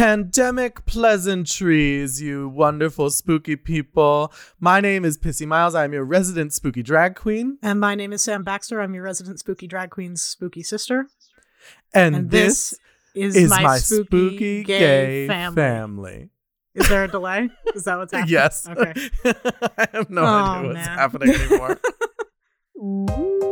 [0.00, 4.30] Pandemic pleasantries, you wonderful spooky people.
[4.60, 5.74] My name is Pissy Miles.
[5.74, 7.56] I'm your resident spooky drag queen.
[7.62, 8.82] And my name is Sam Baxter.
[8.82, 11.06] I'm your resident spooky drag queen's spooky sister.
[11.94, 12.72] And, And this,
[13.14, 15.54] this is, is my, my, spooky, gay, family.
[15.56, 16.28] family.
[16.74, 17.48] Is there a delay?
[17.74, 18.34] Is that what's happening?
[18.34, 18.68] Yes.
[18.68, 18.92] Okay.
[19.78, 20.98] I have no Oh, idea what's man.
[20.98, 21.80] happening anymore.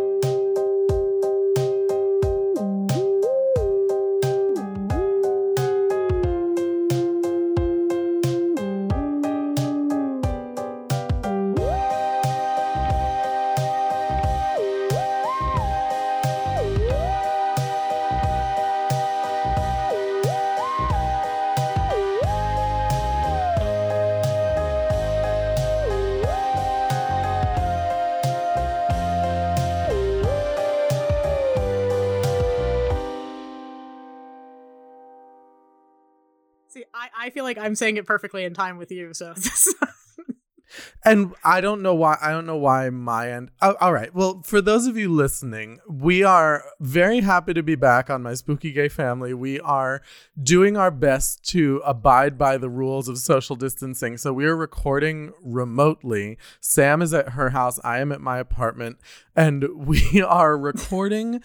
[37.65, 39.15] I'm saying it perfectly in time with you.
[39.15, 39.33] So
[41.05, 42.19] and I don't know why.
[42.21, 43.51] I don't know why my end.
[43.63, 44.15] Oh, all right.
[44.15, 48.35] Well, for those of you listening, we are very happy to be back on my
[48.35, 49.33] spooky gay family.
[49.33, 50.03] We are
[50.41, 54.19] doing our best to abide by the rules of social distancing.
[54.19, 56.37] So we are recording remotely.
[56.61, 57.81] Sam is at her house.
[57.83, 58.99] I am at my apartment,
[59.35, 61.43] and we are recording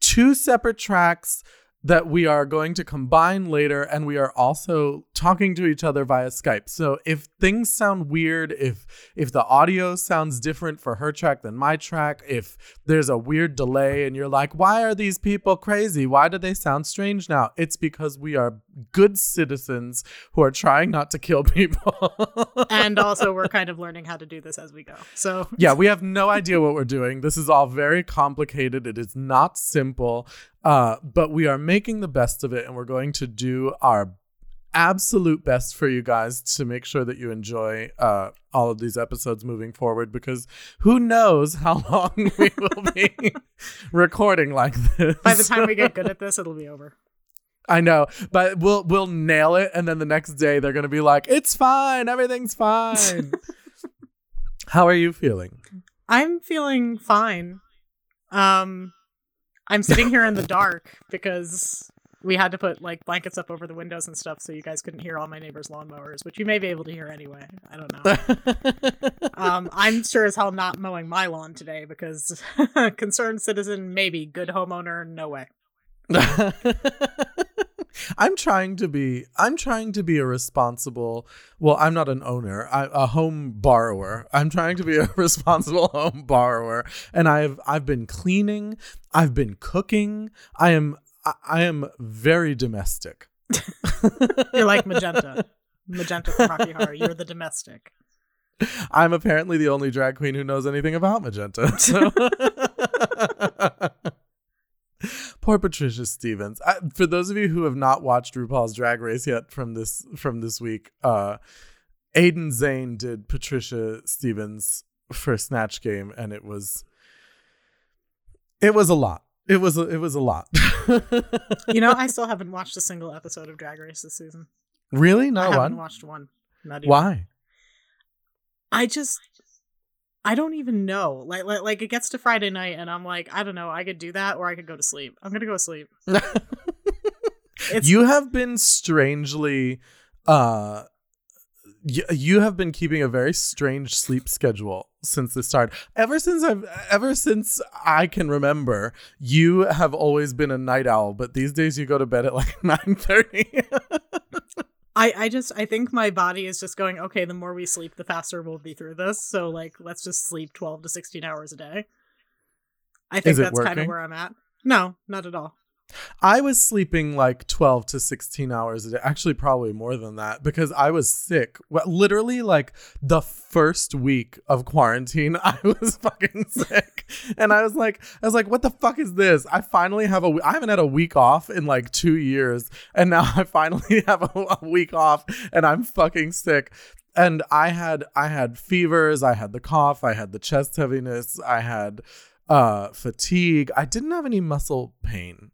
[0.00, 1.42] two separate tracks
[1.86, 6.04] that we are going to combine later and we are also talking to each other
[6.04, 6.68] via Skype.
[6.68, 11.54] So if things sound weird, if if the audio sounds different for her track than
[11.54, 12.56] my track, if
[12.86, 16.06] there's a weird delay and you're like, "Why are these people crazy?
[16.06, 18.58] Why do they sound strange now?" It's because we are
[18.92, 22.12] good citizens who are trying not to kill people.
[22.70, 24.96] and also we're kind of learning how to do this as we go.
[25.14, 27.20] So yeah, we have no idea what we're doing.
[27.20, 28.86] This is all very complicated.
[28.86, 30.28] It is not simple,
[30.64, 34.14] uh, but we are making the best of it, and we're going to do our
[34.74, 38.98] absolute best for you guys to make sure that you enjoy uh, all of these
[38.98, 40.12] episodes moving forward.
[40.12, 40.46] Because
[40.80, 43.34] who knows how long we will be
[43.90, 45.16] recording like this?
[45.24, 46.94] by the time we get good at this, it'll be over.
[47.68, 51.00] I know, but we'll we'll nail it, and then the next day they're gonna be
[51.00, 53.32] like, "It's fine, everything's fine."
[54.68, 55.60] How are you feeling?
[56.08, 57.60] I'm feeling fine.
[58.30, 58.92] Um,
[59.68, 61.90] I'm sitting here in the dark because
[62.26, 64.82] we had to put like blankets up over the windows and stuff so you guys
[64.82, 67.46] couldn't hear all my neighbors' lawnmowers, which you may be able to hear anyway.
[67.70, 69.30] I don't know.
[69.34, 72.42] um, I'm sure as hell not mowing my lawn today because
[72.96, 75.46] concerned citizen, maybe good homeowner, no way.
[78.18, 81.26] I'm trying to be I'm trying to be a responsible
[81.58, 84.26] well I'm not an owner I, a home borrower.
[84.32, 86.84] I'm trying to be a responsible home borrower.
[87.12, 88.76] And I've I've been cleaning
[89.12, 90.30] I've been cooking.
[90.56, 93.28] I am I, I am very domestic.
[94.52, 95.44] You're like magenta,
[95.88, 96.94] magenta from Rocky Horror.
[96.94, 97.92] You're the domestic.
[98.90, 102.10] I'm apparently the only drag queen who knows anything about magenta so
[105.46, 106.60] Poor Patricia Stevens.
[106.66, 110.04] I, for those of you who have not watched RuPaul's Drag Race yet from this
[110.16, 111.36] from this week, uh,
[112.16, 116.82] Aiden Zhane did Patricia Stevens for Snatch Game, and it was
[118.60, 119.22] it was a lot.
[119.48, 120.48] It was a, it was a lot.
[121.68, 124.48] You know, I still haven't watched a single episode of Drag Race this season.
[124.90, 125.52] really Not one?
[125.52, 126.28] I no haven't watched one.
[126.64, 126.90] Not even.
[126.90, 127.26] Why?
[128.72, 129.20] I just
[130.26, 131.22] I don't even know.
[131.26, 133.84] Like, like like it gets to Friday night and I'm like, I don't know, I
[133.84, 135.16] could do that or I could go to sleep.
[135.22, 135.88] I'm gonna go to sleep.
[137.82, 139.80] You have been strangely
[140.26, 140.84] uh
[141.84, 146.42] y- you have been keeping a very strange sleep schedule since the start ever since
[146.44, 151.52] i've ever since i can remember you have always been a night owl but these
[151.52, 153.66] days you go to bed at like 9.30
[154.96, 157.96] I, I just I think my body is just going, okay, the more we sleep,
[157.96, 159.22] the faster we'll be through this.
[159.22, 161.84] So like let's just sleep twelve to sixteen hours a day.
[163.10, 164.34] I think that's kind of where I'm at.
[164.64, 165.54] No, not at all.
[166.20, 170.42] I was sleeping like 12 to 16 hours a day actually probably more than that
[170.42, 171.58] because i was sick.
[171.86, 177.10] Literally like the first week of quarantine i was fucking sick.
[177.36, 179.46] And i was like i was like what the fuck is this?
[179.50, 183.10] I finally have a i haven't had a week off in like two years and
[183.10, 186.72] now i finally have a, a week off and i'm fucking sick.
[187.14, 191.40] And i had i had fevers i had the cough i had the chest heaviness
[191.40, 192.02] i had
[192.48, 193.70] uh fatigue.
[193.76, 195.50] I didn't have any muscle pain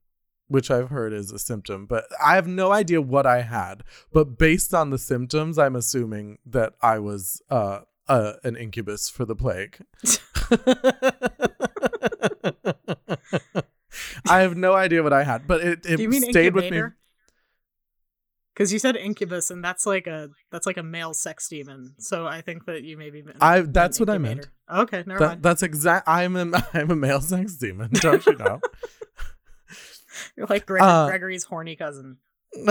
[0.52, 3.82] which I've heard is a symptom, but I have no idea what I had.
[4.12, 9.24] But based on the symptoms, I'm assuming that I was uh, uh, an incubus for
[9.24, 9.78] the plague.
[14.28, 16.70] I have no idea what I had, but it, it Do you mean stayed with
[16.70, 16.82] me.
[18.54, 21.94] Because you said incubus, and that's like a that's like a male sex demon.
[21.98, 24.48] So I think that you maybe meant I that's what I meant.
[24.70, 25.42] Okay, never That, mind.
[25.42, 26.06] that's exact.
[26.06, 27.90] I'm a I'm a male sex demon.
[27.94, 28.60] Don't you know?
[30.36, 32.18] You're like Greg- Uh, Gregory's horny cousin.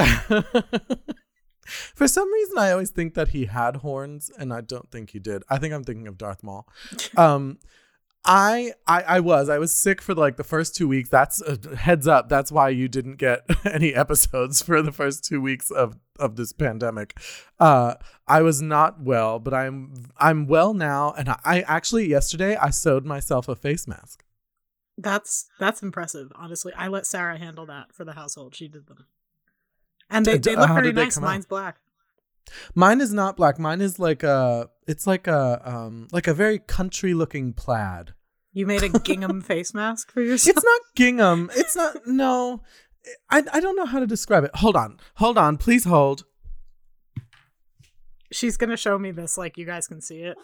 [1.96, 5.20] For some reason, I always think that he had horns, and I don't think he
[5.20, 5.44] did.
[5.50, 6.68] I think I'm thinking of Darth Maul.
[7.18, 7.60] Um,
[8.24, 11.10] I, I I was I was sick for like the first two weeks.
[11.10, 12.30] That's uh, heads up.
[12.30, 16.54] That's why you didn't get any episodes for the first two weeks of of this
[16.54, 17.18] pandemic.
[17.60, 17.96] Uh,
[18.28, 22.70] I was not well, but I'm I'm well now, and I, I actually yesterday I
[22.70, 24.24] sewed myself a face mask.
[25.02, 26.32] That's that's impressive.
[26.36, 28.56] Honestly, I let Sarah handle that for the household.
[28.56, 29.08] She did them,
[30.10, 31.16] and they, they look how very did they nice.
[31.16, 31.28] come out?
[31.28, 31.78] Mine's black.
[32.76, 33.58] Mine is not black.
[33.58, 38.14] Mine is like a it's like a um like a very country looking plaid.
[38.54, 40.58] You made a gingham face mask for yourself.
[40.58, 41.50] It's not gingham.
[41.56, 42.62] It's not no.
[43.30, 44.52] I I don't know how to describe it.
[44.56, 45.00] Hold on.
[45.16, 45.58] Hold on.
[45.58, 46.26] Please hold.
[48.32, 50.38] She's gonna show me this, like you guys can see it.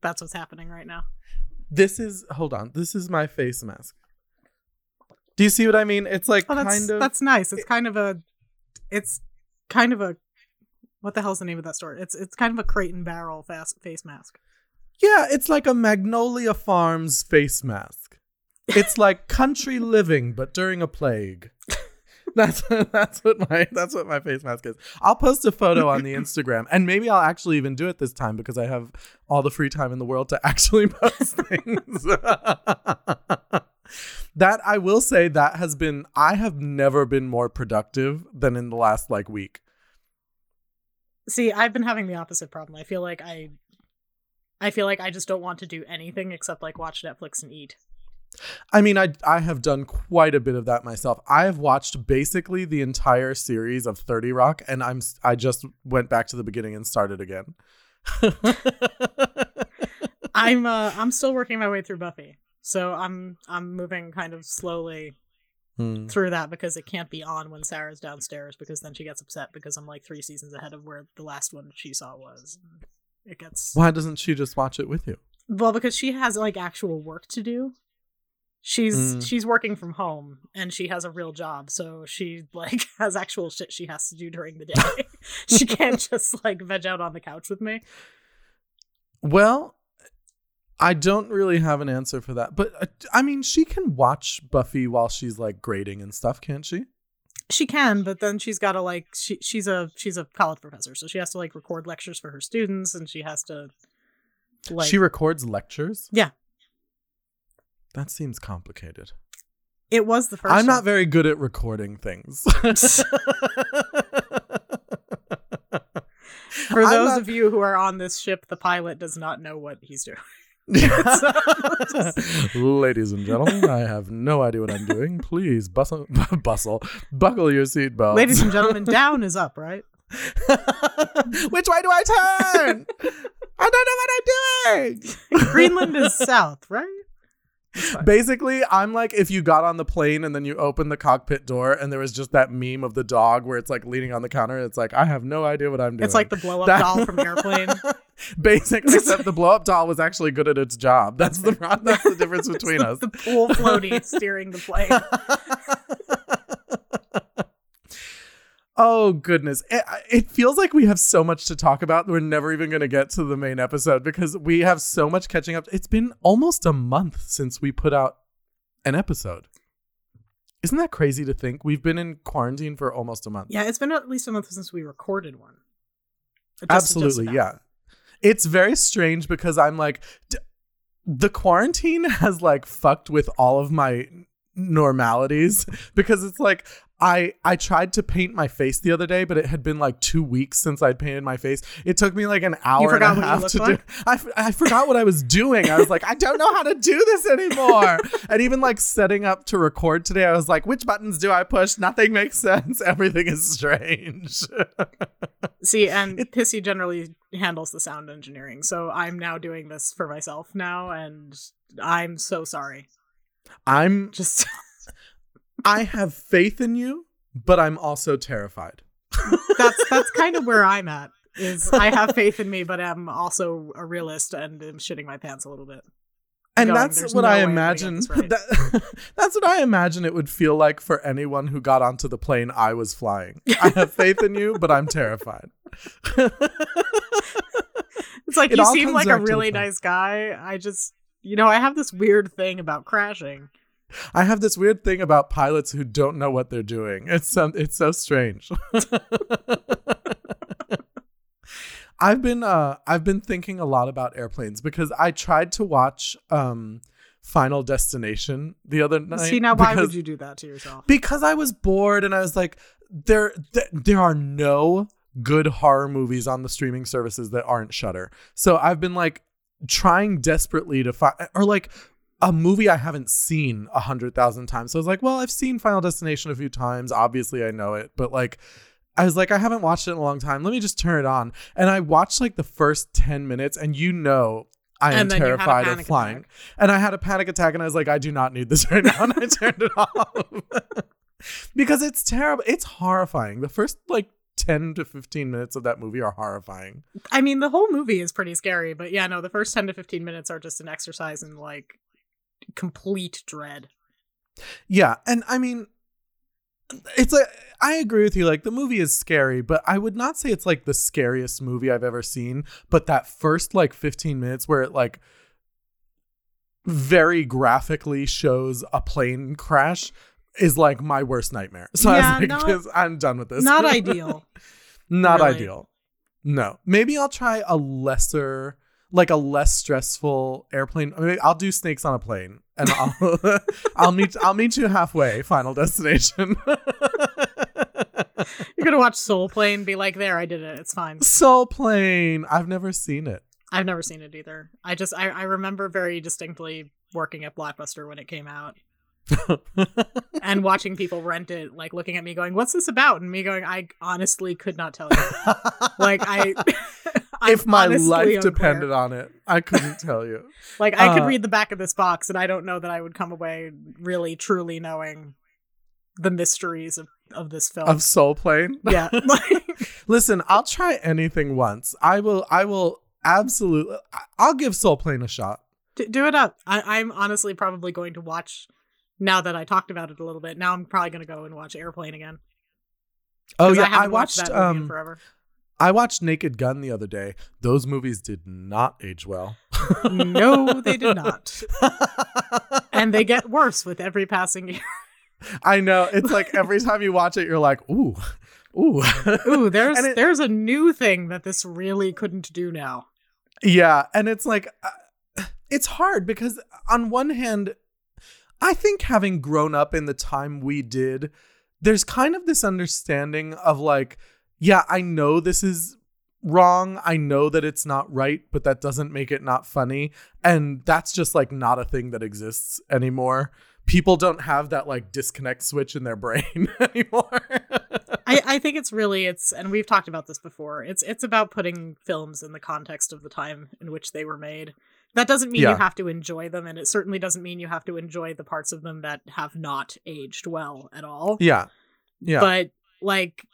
[0.00, 1.04] That's what's happening right now.
[1.74, 2.72] This is hold on.
[2.74, 3.96] This is my face mask.
[5.36, 6.06] Do you see what I mean?
[6.06, 7.50] It's like Oh, that's kind of that's nice.
[7.50, 8.20] It's kind of a,
[8.90, 9.22] it's
[9.70, 10.16] kind of a,
[11.00, 11.94] what the hell's the name of that store?
[11.94, 14.38] It's it's kind of a crate and barrel fast face mask.
[15.02, 18.18] Yeah, it's like a Magnolia Farms face mask.
[18.68, 21.50] It's like country living but during a plague.
[22.34, 24.76] That's that's what my that's what my face mask is.
[25.02, 28.12] I'll post a photo on the Instagram and maybe I'll actually even do it this
[28.12, 28.90] time because I have
[29.28, 32.04] all the free time in the world to actually post things.
[34.36, 38.70] that I will say that has been I have never been more productive than in
[38.70, 39.60] the last like week.
[41.28, 42.76] See, I've been having the opposite problem.
[42.76, 43.50] I feel like I,
[44.60, 47.52] I feel like I just don't want to do anything except like watch Netflix and
[47.52, 47.76] eat.
[48.72, 51.20] I mean, I I have done quite a bit of that myself.
[51.28, 56.08] I have watched basically the entire series of 30 Rock and I'm I just went
[56.08, 57.54] back to the beginning and started again.
[60.34, 62.38] I'm uh I'm still working my way through Buffy.
[62.62, 65.14] So I'm I'm moving kind of slowly
[65.78, 66.06] Hmm.
[66.06, 69.54] through that because it can't be on when Sarah's downstairs because then she gets upset
[69.54, 72.58] because I'm like 3 seasons ahead of where the last one she saw was.
[73.24, 75.16] It gets Why doesn't she just watch it with you?
[75.48, 77.72] Well, because she has like actual work to do.
[78.64, 79.26] She's Mm.
[79.26, 83.50] she's working from home and she has a real job, so she like has actual
[83.50, 85.06] shit she has to do during the day.
[85.48, 87.82] she can't just like veg out on the couch with me.
[89.20, 89.76] Well,
[90.78, 92.56] I don't really have an answer for that.
[92.56, 96.64] But uh, I mean, she can watch Buffy while she's like grading and stuff, can't
[96.64, 96.84] she?
[97.50, 100.94] She can, but then she's got to like she she's a she's a college professor,
[100.94, 103.68] so she has to like record lectures for her students and she has to
[104.70, 106.08] like she records lectures?
[106.12, 106.30] Yeah.
[107.94, 109.12] That seems complicated.
[109.90, 110.84] it was the 1st I'm not one.
[110.84, 112.42] very good at recording things.
[116.68, 119.58] For those not- of you who are on this ship, the pilot does not know
[119.58, 120.18] what he's doing.
[122.54, 125.18] Ladies and gentlemen, I have no idea what I'm doing.
[125.18, 126.06] Please bustle,
[126.42, 126.80] bustle,
[127.10, 128.14] buckle your seatbelts.
[128.14, 129.82] Ladies and gentlemen, down is up, right?
[130.12, 132.86] Which way do I turn?
[133.58, 134.24] I don't know what I'm
[134.90, 135.02] doing.
[135.52, 136.86] Greenland is south, right?
[138.04, 141.46] Basically, I'm like if you got on the plane and then you open the cockpit
[141.46, 144.22] door and there was just that meme of the dog where it's like leaning on
[144.22, 144.58] the counter.
[144.58, 146.04] It's like I have no idea what I'm doing.
[146.04, 147.68] It's like the blow up That- doll from Airplane.
[148.40, 151.16] Basically, except the blow up doll was actually good at its job.
[151.18, 151.52] That's the
[151.82, 152.98] that's the difference between us.
[152.98, 154.88] the pool floaty steering the plane.
[158.84, 162.08] Oh goodness, it, it feels like we have so much to talk about.
[162.08, 165.28] We're never even going to get to the main episode because we have so much
[165.28, 165.68] catching up.
[165.70, 168.16] It's been almost a month since we put out
[168.84, 169.46] an episode.
[170.64, 171.64] Isn't that crazy to think?
[171.64, 173.48] We've been in quarantine for almost a month.
[173.50, 175.54] Yeah, it's been at least a month since we recorded one.
[176.58, 177.34] Just- just Absolutely, about.
[177.34, 177.52] yeah.
[178.20, 180.38] It's very strange because I'm like, d-
[181.06, 184.08] the quarantine has like fucked with all of my
[184.54, 186.66] normalities because it's like
[187.02, 189.98] I I tried to paint my face the other day, but it had been like
[189.98, 191.60] two weeks since I'd painted my face.
[191.84, 193.84] It took me like an hour and a half to like?
[194.06, 194.32] do.
[194.36, 195.68] I forgot what I was doing.
[195.68, 197.98] I was like, I don't know how to do this anymore.
[198.28, 201.42] and even like setting up to record today, I was like, which buttons do I
[201.42, 201.76] push?
[201.76, 202.80] Nothing makes sense.
[202.86, 204.44] Everything is strange.
[205.64, 210.54] See, and Pissy generally handles the sound engineering, so I'm now doing this for myself
[210.54, 211.34] now, and
[211.82, 212.86] I'm so sorry.
[213.66, 214.46] I'm Just
[215.64, 218.82] I have faith in you, but I'm also terrified.
[219.58, 221.10] that's that's kind of where I'm at.
[221.36, 225.16] Is I have faith in me, but I'm also a realist and am shitting my
[225.16, 225.80] pants a little bit.
[226.56, 228.00] and going, that's what no I way I'm gonna get imagine.
[228.10, 228.82] right." That,
[229.16, 232.50] that's what I imagine it would feel like for anyone who got onto the plane
[232.54, 233.40] I was flying.
[233.62, 235.50] I have faith in you, but I'm terrified.
[238.32, 240.34] It's like It you seem like a back to the really nice guy.
[240.40, 243.50] I just, you know, I have this weird thing about crashing.
[244.14, 247.06] I have this weird thing about pilots who don't know what they're doing.
[247.08, 248.50] It's so, it's so strange.
[252.00, 256.16] I've been uh I've been thinking a lot about airplanes because I tried to watch
[256.30, 256.80] um
[257.22, 259.20] Final Destination the other night.
[259.20, 260.84] See, now why because- would you do that to yourself?
[260.88, 262.58] because I was bored and I was like,
[262.90, 264.88] there, th- there are no
[265.22, 268.10] good horror movies on the streaming services that aren't Shudder.
[268.34, 269.22] So I've been like
[269.68, 271.70] trying desperately to find, or like
[272.22, 274.72] a movie I haven't seen a hundred thousand times.
[274.72, 276.90] So I was like, well, I've seen Final Destination a few times.
[276.90, 278.38] Obviously, I know it, but like.
[278.94, 280.42] I was like, I haven't watched it in a long time.
[280.42, 281.32] Let me just turn it on.
[281.56, 284.48] And I watched like the first 10 minutes, and you know,
[284.82, 286.16] I am And then you had a terrified of flying.
[286.18, 286.30] attack.
[286.58, 288.66] And I had a panic attack, and I was like, I do not need this
[288.70, 289.04] right now.
[289.04, 290.42] And I turned it off
[291.56, 292.44] because it's terrible.
[292.46, 293.40] It's horrifying.
[293.40, 296.82] The first like 10 to 15 minutes of that movie are horrifying.
[297.10, 299.72] I mean, the whole movie is pretty scary, but yeah, no, the first 10 to
[299.72, 301.78] 15 minutes are just an exercise in like
[302.54, 303.68] complete dread.
[304.68, 304.96] Yeah.
[305.06, 305.66] And I mean,
[306.96, 307.26] it's like,
[307.60, 308.26] I agree with you.
[308.26, 311.70] Like, the movie is scary, but I would not say it's like the scariest movie
[311.70, 312.44] I've ever seen.
[312.70, 314.98] But that first like 15 minutes where it like
[316.64, 319.92] very graphically shows a plane crash
[320.40, 321.68] is like my worst nightmare.
[321.74, 323.44] So I was like, not- I'm done with this.
[323.44, 324.24] Not ideal.
[324.88, 325.34] Not Really.
[325.36, 325.68] ideal.
[326.24, 326.58] No.
[326.64, 328.56] Maybe I'll try a lesser,
[328.92, 330.92] like a less stressful airplane.
[330.96, 333.40] I mean, I'll do snakes on a plane, and I'll
[333.76, 335.22] I'll meet I'll meet you halfway.
[335.22, 336.36] Final destination.
[338.56, 340.60] You're gonna watch Soul Plane, be like, "There, I did it.
[340.60, 342.24] It's fine." Soul plane.
[342.30, 343.22] I've never seen it.
[343.50, 344.50] I've never seen it either.
[344.64, 348.56] I just, I, I remember very distinctly working at Blockbuster when it came out
[350.22, 353.22] and watching people rent it, like looking at me, going, "What's this about?" and me
[353.22, 355.34] going, "I honestly could not tell you."
[355.78, 356.34] like I,
[357.22, 358.20] I'm if my life unclear.
[358.20, 360.24] depended on it, I couldn't tell you.
[360.58, 362.70] Like I could Uh, read the back of this box, and I don't know that
[362.70, 363.50] I would come away
[363.80, 365.14] really truly knowing
[365.96, 367.68] the mysteries of, of this film.
[367.68, 368.58] Of Soul Plane.
[368.64, 368.90] yeah,
[369.86, 371.74] Listen, I'll try anything once.
[371.80, 372.26] I will.
[372.30, 373.76] I will absolutely.
[374.18, 375.40] I'll give Soul Plane a shot.
[375.74, 376.38] d- do it up.
[376.46, 378.46] I, I'm honestly probably going to watch.
[378.98, 381.24] Now that I talked about it a little bit, now I'm probably going to go
[381.24, 382.18] and watch Airplane again.
[383.38, 384.16] Oh yeah, I I watched.
[384.18, 384.98] that movie in Um, forever.
[385.62, 387.14] I watched Naked Gun the other day.
[387.40, 389.36] Those movies did not age well.
[389.92, 391.40] No, they did not,
[392.72, 394.60] and they get worse with every passing year.
[395.44, 395.88] I know.
[395.92, 397.94] It's like every time you watch it, you're like, ooh,
[398.58, 398.82] ooh.
[399.28, 402.86] Ooh, there's it- there's a new thing that this really couldn't do now.
[403.42, 403.86] yeah.
[403.94, 407.54] And it's like, uh, it's hard because on one hand,
[408.40, 411.10] I think having grown up in the time we did,
[411.60, 413.96] there's kind of this understanding of like,
[414.42, 415.76] yeah, I know this is
[416.24, 416.80] wrong.
[416.84, 419.92] I know that it's not right, but that doesn't make it not funny.
[420.24, 423.30] And that's just like not a thing that exists anymore.
[423.66, 427.20] People don't have that like disconnect switch in their brain anymore.
[428.06, 430.64] I, I think it's really it's and we've talked about this before.
[430.64, 434.18] It's it's about putting films in the context of the time in which they were
[434.18, 434.54] made.
[434.94, 435.50] That doesn't mean Yeah.
[435.52, 438.24] you have to enjoy them, and it certainly doesn't mean you have to enjoy the
[438.24, 441.16] parts of them that have not aged well at all.
[441.20, 441.46] yeah.
[442.00, 442.20] Yeah.
[442.20, 442.50] But
[442.82, 443.24] like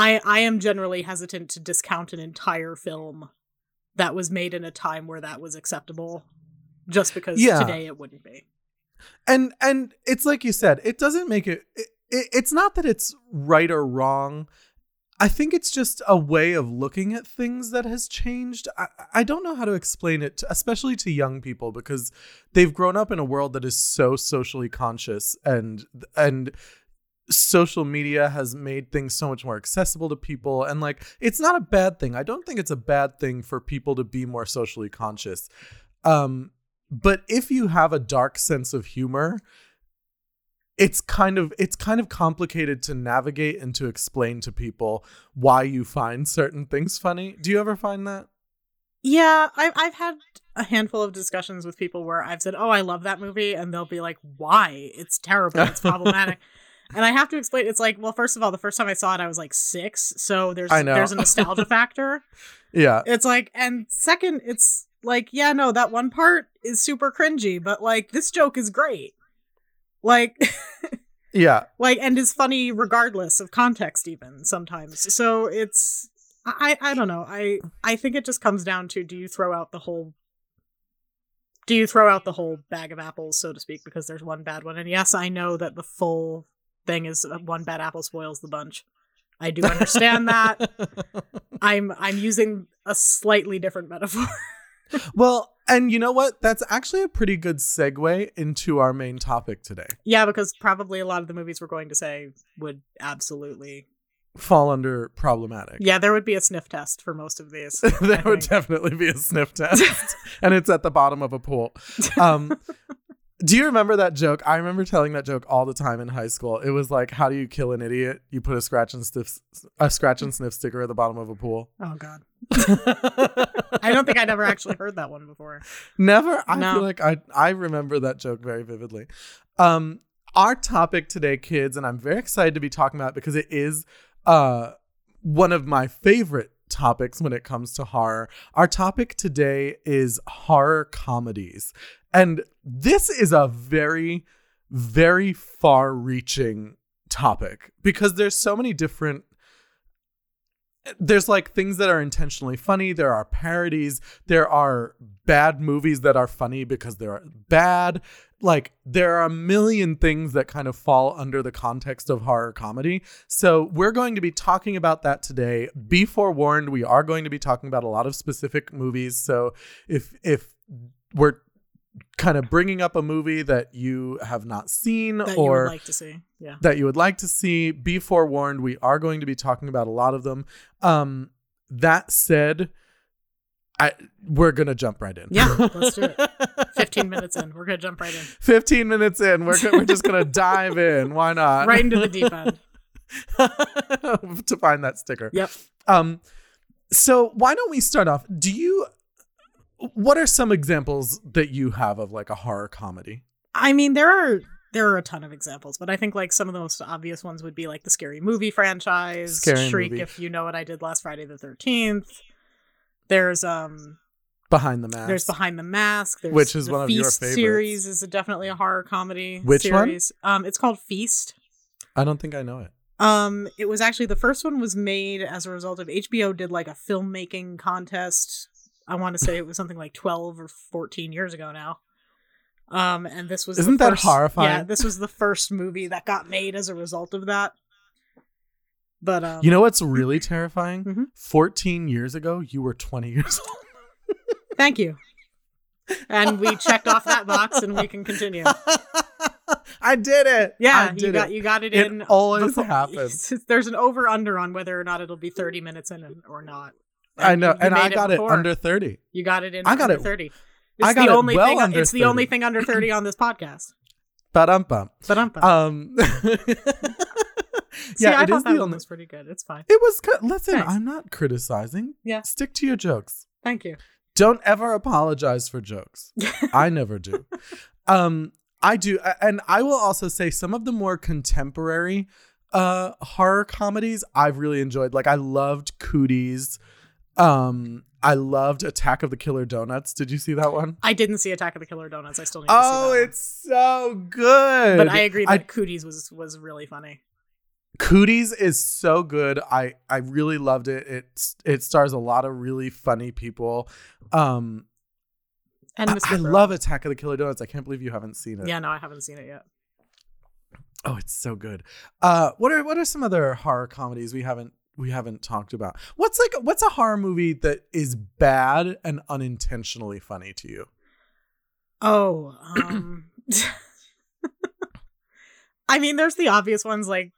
[0.00, 3.30] I I am generally hesitant to discount an entire film
[3.96, 6.24] that was made in a time where that was acceptable
[6.88, 7.58] just because Yeah.
[7.60, 8.46] today it wouldn't be.
[9.26, 13.14] and and it's like you said it doesn't make it, it it's not that it's
[13.32, 14.46] right or wrong
[15.18, 19.22] i think it's just a way of looking at things that has changed i, I
[19.22, 22.12] don't know how to explain it to, especially to young people because
[22.52, 26.50] they've grown up in a world that is so socially conscious and and
[27.30, 31.56] social media has made things so much more accessible to people and like it's not
[31.56, 34.44] a bad thing i don't think it's a bad thing for people to be more
[34.46, 35.48] socially conscious
[36.04, 36.50] um
[36.90, 39.38] but if you have a dark sense of humor
[40.76, 45.62] it's kind of it's kind of complicated to navigate and to explain to people why
[45.62, 48.26] you find certain things funny do you ever find that
[49.02, 50.16] Yeah, I've I've had
[50.56, 53.72] a handful of discussions with people where I've said, "Oh, I love that movie," and
[53.72, 54.90] they'll be like, "Why?
[54.94, 55.60] It's terrible.
[55.60, 56.38] It's problematic."
[56.94, 57.66] and I have to explain.
[57.66, 59.54] It's like, well, first of all, the first time I saw it, I was like
[59.54, 60.94] six, so there's I know.
[60.94, 62.22] there's a nostalgia factor.
[62.72, 67.62] yeah It's like, and second, it's like, yeah, no, that one part is super cringy,
[67.62, 69.14] but like this joke is great,
[70.02, 70.36] like,
[71.32, 75.12] yeah like, and is funny regardless of context, even sometimes.
[75.12, 76.08] So it's.
[76.46, 77.26] I I don't know.
[77.28, 80.14] I I think it just comes down to do you throw out the whole
[81.66, 84.42] do you throw out the whole bag of apples, so to speak, because there's one
[84.42, 84.76] bad one?
[84.76, 86.46] And yes, I know that the full
[86.86, 88.84] thing is one bad apple spoils the bunch.
[89.40, 90.70] I do understand that.
[91.62, 94.26] I'm I'm using a slightly different metaphor.
[95.14, 96.42] well, and you know what?
[96.42, 99.86] That's actually a pretty good segue into our main topic today.
[100.04, 103.86] yeah, because probably a lot of the movies we're going to say would absolutely
[104.36, 105.78] Fall under problematic.
[105.80, 107.80] Yeah, there would be a sniff test for most of these.
[108.00, 111.72] there would definitely be a sniff test, and it's at the bottom of a pool.
[112.16, 112.56] Um,
[113.44, 114.42] do you remember that joke?
[114.46, 116.58] I remember telling that joke all the time in high school.
[116.58, 118.20] It was like, "How do you kill an idiot?
[118.30, 119.38] You put a scratch and sniff,
[119.78, 122.22] a scratch and sniff sticker at the bottom of a pool." Oh god.
[123.82, 125.60] I don't think I'd ever actually heard that one before.
[125.98, 126.42] Never.
[126.46, 126.74] I No.
[126.74, 129.06] feel like I I remember that joke very vividly.
[129.58, 130.00] Um,
[130.34, 133.46] our topic today, kids, and I'm very excited to be talking about it because it
[133.50, 133.84] is
[134.26, 134.72] uh
[135.22, 136.50] one of my favorite
[136.80, 138.28] topics when it comes to horror.
[138.54, 141.72] Our topic today is horror comedies.
[142.12, 144.24] And this is a very
[144.72, 146.76] very far-reaching
[147.08, 149.24] topic because there's so many different
[150.98, 152.92] there's like things that are intentionally funny.
[152.92, 154.00] There are parodies.
[154.26, 154.94] There are
[155.26, 158.00] bad movies that are funny because they're bad.
[158.42, 162.52] Like there are a million things that kind of fall under the context of horror
[162.52, 163.02] comedy.
[163.28, 165.68] So we're going to be talking about that today.
[165.88, 169.18] Be forewarned we are going to be talking about a lot of specific movies.
[169.18, 169.52] So
[169.88, 170.54] if if
[171.14, 171.36] we're
[172.16, 175.70] kind of bringing up a movie that you have not seen That you or would
[175.70, 176.20] like to see.
[176.38, 176.56] Yeah.
[176.62, 178.60] that you would like to see, be forewarned.
[178.60, 180.46] We are going to be talking about a lot of them.
[180.82, 181.30] Um,
[181.70, 182.70] that said,
[183.78, 183.92] I
[184.26, 185.28] we're gonna jump right in.
[185.30, 186.30] Yeah, let's do it.
[186.76, 187.52] 15 minutes in.
[187.54, 188.20] We're going to jump right in.
[188.20, 191.14] Fifteen minutes in, we're go- we're just gonna dive in.
[191.14, 191.66] Why not?
[191.66, 192.58] Right into the deep end.
[194.46, 195.30] to find that sticker.
[195.32, 195.50] Yep.
[195.86, 196.20] Um,
[196.92, 198.24] so why don't we start off?
[198.38, 198.86] Do you?
[199.94, 203.24] What are some examples that you have of like a horror comedy?
[203.54, 204.40] I mean, there are
[204.72, 207.24] there are a ton of examples, but I think like some of the most obvious
[207.24, 210.02] ones would be like the scary movie franchise, Scary Shriek Movie.
[210.02, 212.06] if you know what I did last Friday the 13th.
[213.08, 213.98] There's um
[214.50, 215.06] Behind the mask.
[215.08, 217.34] there's Behind the Mask, there's Which is one of Feast your favorites.
[217.34, 219.86] series is definitely a horror comedy Which one?
[219.86, 220.12] series.
[220.22, 221.34] Um it's called Feast.
[221.96, 222.70] I don't think I know it.
[223.00, 226.50] Um, it was actually the first one was made as a result of HBO did
[226.52, 228.48] like a filmmaking contest.
[228.90, 231.78] I want to say it was something like twelve or fourteen years ago now.
[232.68, 234.50] Um, and this was Isn't that first- horrifying?
[234.50, 237.52] Yeah, this was the first movie that got made as a result of that.
[239.02, 240.84] But um, You know what's really terrifying?
[240.84, 241.04] Mhm.
[241.14, 244.16] 14 years ago, you were 20 years old.
[244.56, 244.98] thank you.
[246.08, 248.44] And we checked off that box, and we can continue.
[249.80, 250.54] I did it.
[250.60, 251.34] Yeah, I you got it.
[251.34, 252.02] you got it, It in.
[252.02, 253.32] always happens.
[253.48, 256.72] There's an over under on whether or not it'll be thirty minutes in or not.
[257.18, 258.32] I know, you- and I got it, before.
[258.32, 258.98] under 30.
[259.12, 259.66] You got it in.
[259.66, 260.26] I got under it- thirty.
[260.78, 261.60] It's I got the it only well thing.
[261.60, 263.72] under it's the only thing under thirty on this podcast.
[264.32, 264.64] But um.
[264.68, 265.42] But.
[265.44, 265.96] Um
[267.72, 269.26] See, Yeah, I it thought is that the only was pretty good.
[269.28, 269.64] It's fine.
[269.68, 270.22] It was good.
[270.22, 270.70] Listen, Thanks.
[270.72, 271.94] I'm not criticizing.
[272.04, 272.22] Yeah.
[272.22, 273.26] Stick to your jokes.
[273.42, 273.76] Thank you.
[274.14, 276.12] Don't ever apologize for jokes.
[276.52, 277.24] I never do.
[277.86, 282.06] Um, I do, and I will also say some of the more contemporary
[282.52, 284.92] uh horror comedies I've really enjoyed.
[284.92, 286.58] Like I loved Cooties.
[287.20, 289.92] Um, I loved Attack of the Killer Donuts.
[289.92, 290.78] Did you see that one?
[290.82, 292.18] I didn't see Attack of the Killer Donuts.
[292.18, 292.88] I still need to Oh, see that.
[293.00, 293.08] one.
[293.08, 294.78] it's so good.
[294.78, 297.00] But I agree that I- Cooties was was really funny.
[297.78, 299.38] Cooties is so good.
[299.50, 300.86] I I really loved it.
[300.86, 303.68] It it stars a lot of really funny people.
[304.12, 304.66] Um,
[305.76, 307.40] And I, I love Attack of the Killer Donuts.
[307.40, 308.48] I can't believe you haven't seen it.
[308.48, 309.44] Yeah, no, I haven't seen it yet.
[310.84, 311.62] Oh, it's so good.
[312.02, 315.76] Uh, what are what are some other horror comedies we haven't we haven't talked about?
[315.96, 320.66] What's like what's a horror movie that is bad and unintentionally funny to you?
[321.82, 323.06] Oh, um
[325.68, 327.12] I mean, there's the obvious ones like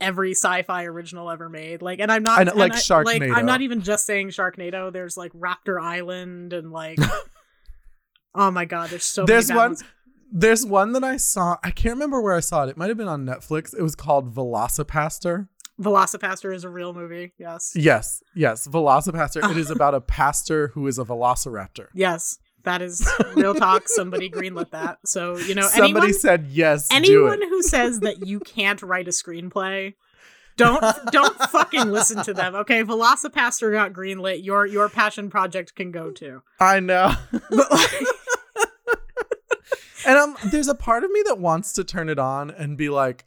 [0.00, 1.82] every sci-fi original ever made.
[1.82, 3.34] Like, and I'm not know, and like I- Like, Sharknado.
[3.34, 4.92] I'm not even just saying Sharknado.
[4.92, 6.98] There's like Raptor Island and like,
[8.34, 9.56] oh my god, there's so There's one.
[9.56, 9.84] ones.
[10.30, 11.56] There's one that I saw.
[11.64, 12.68] I can't remember where I saw it.
[12.68, 13.74] It might have been on Netflix.
[13.76, 15.48] It was called Velocipastor.
[15.80, 17.32] Velocipastor is a real movie.
[17.38, 19.50] Yes, Yes, yes, Velocipastor.
[19.50, 21.88] It is about a pastor who is a velociraptor.
[21.94, 23.88] yes, that is real talk.
[23.88, 24.98] Somebody greenlit that.
[25.06, 26.88] So you know, Somebody anyone, said yes.
[26.90, 29.94] anyone who says that you can't write a screenplay
[30.56, 35.92] don't don't fucking listen to them okay velocipastor got greenlit your your passion project can
[35.92, 37.14] go too I know.
[37.30, 37.90] but like,
[40.06, 42.88] and um, there's a part of me that wants to turn it on and be
[42.88, 43.24] like,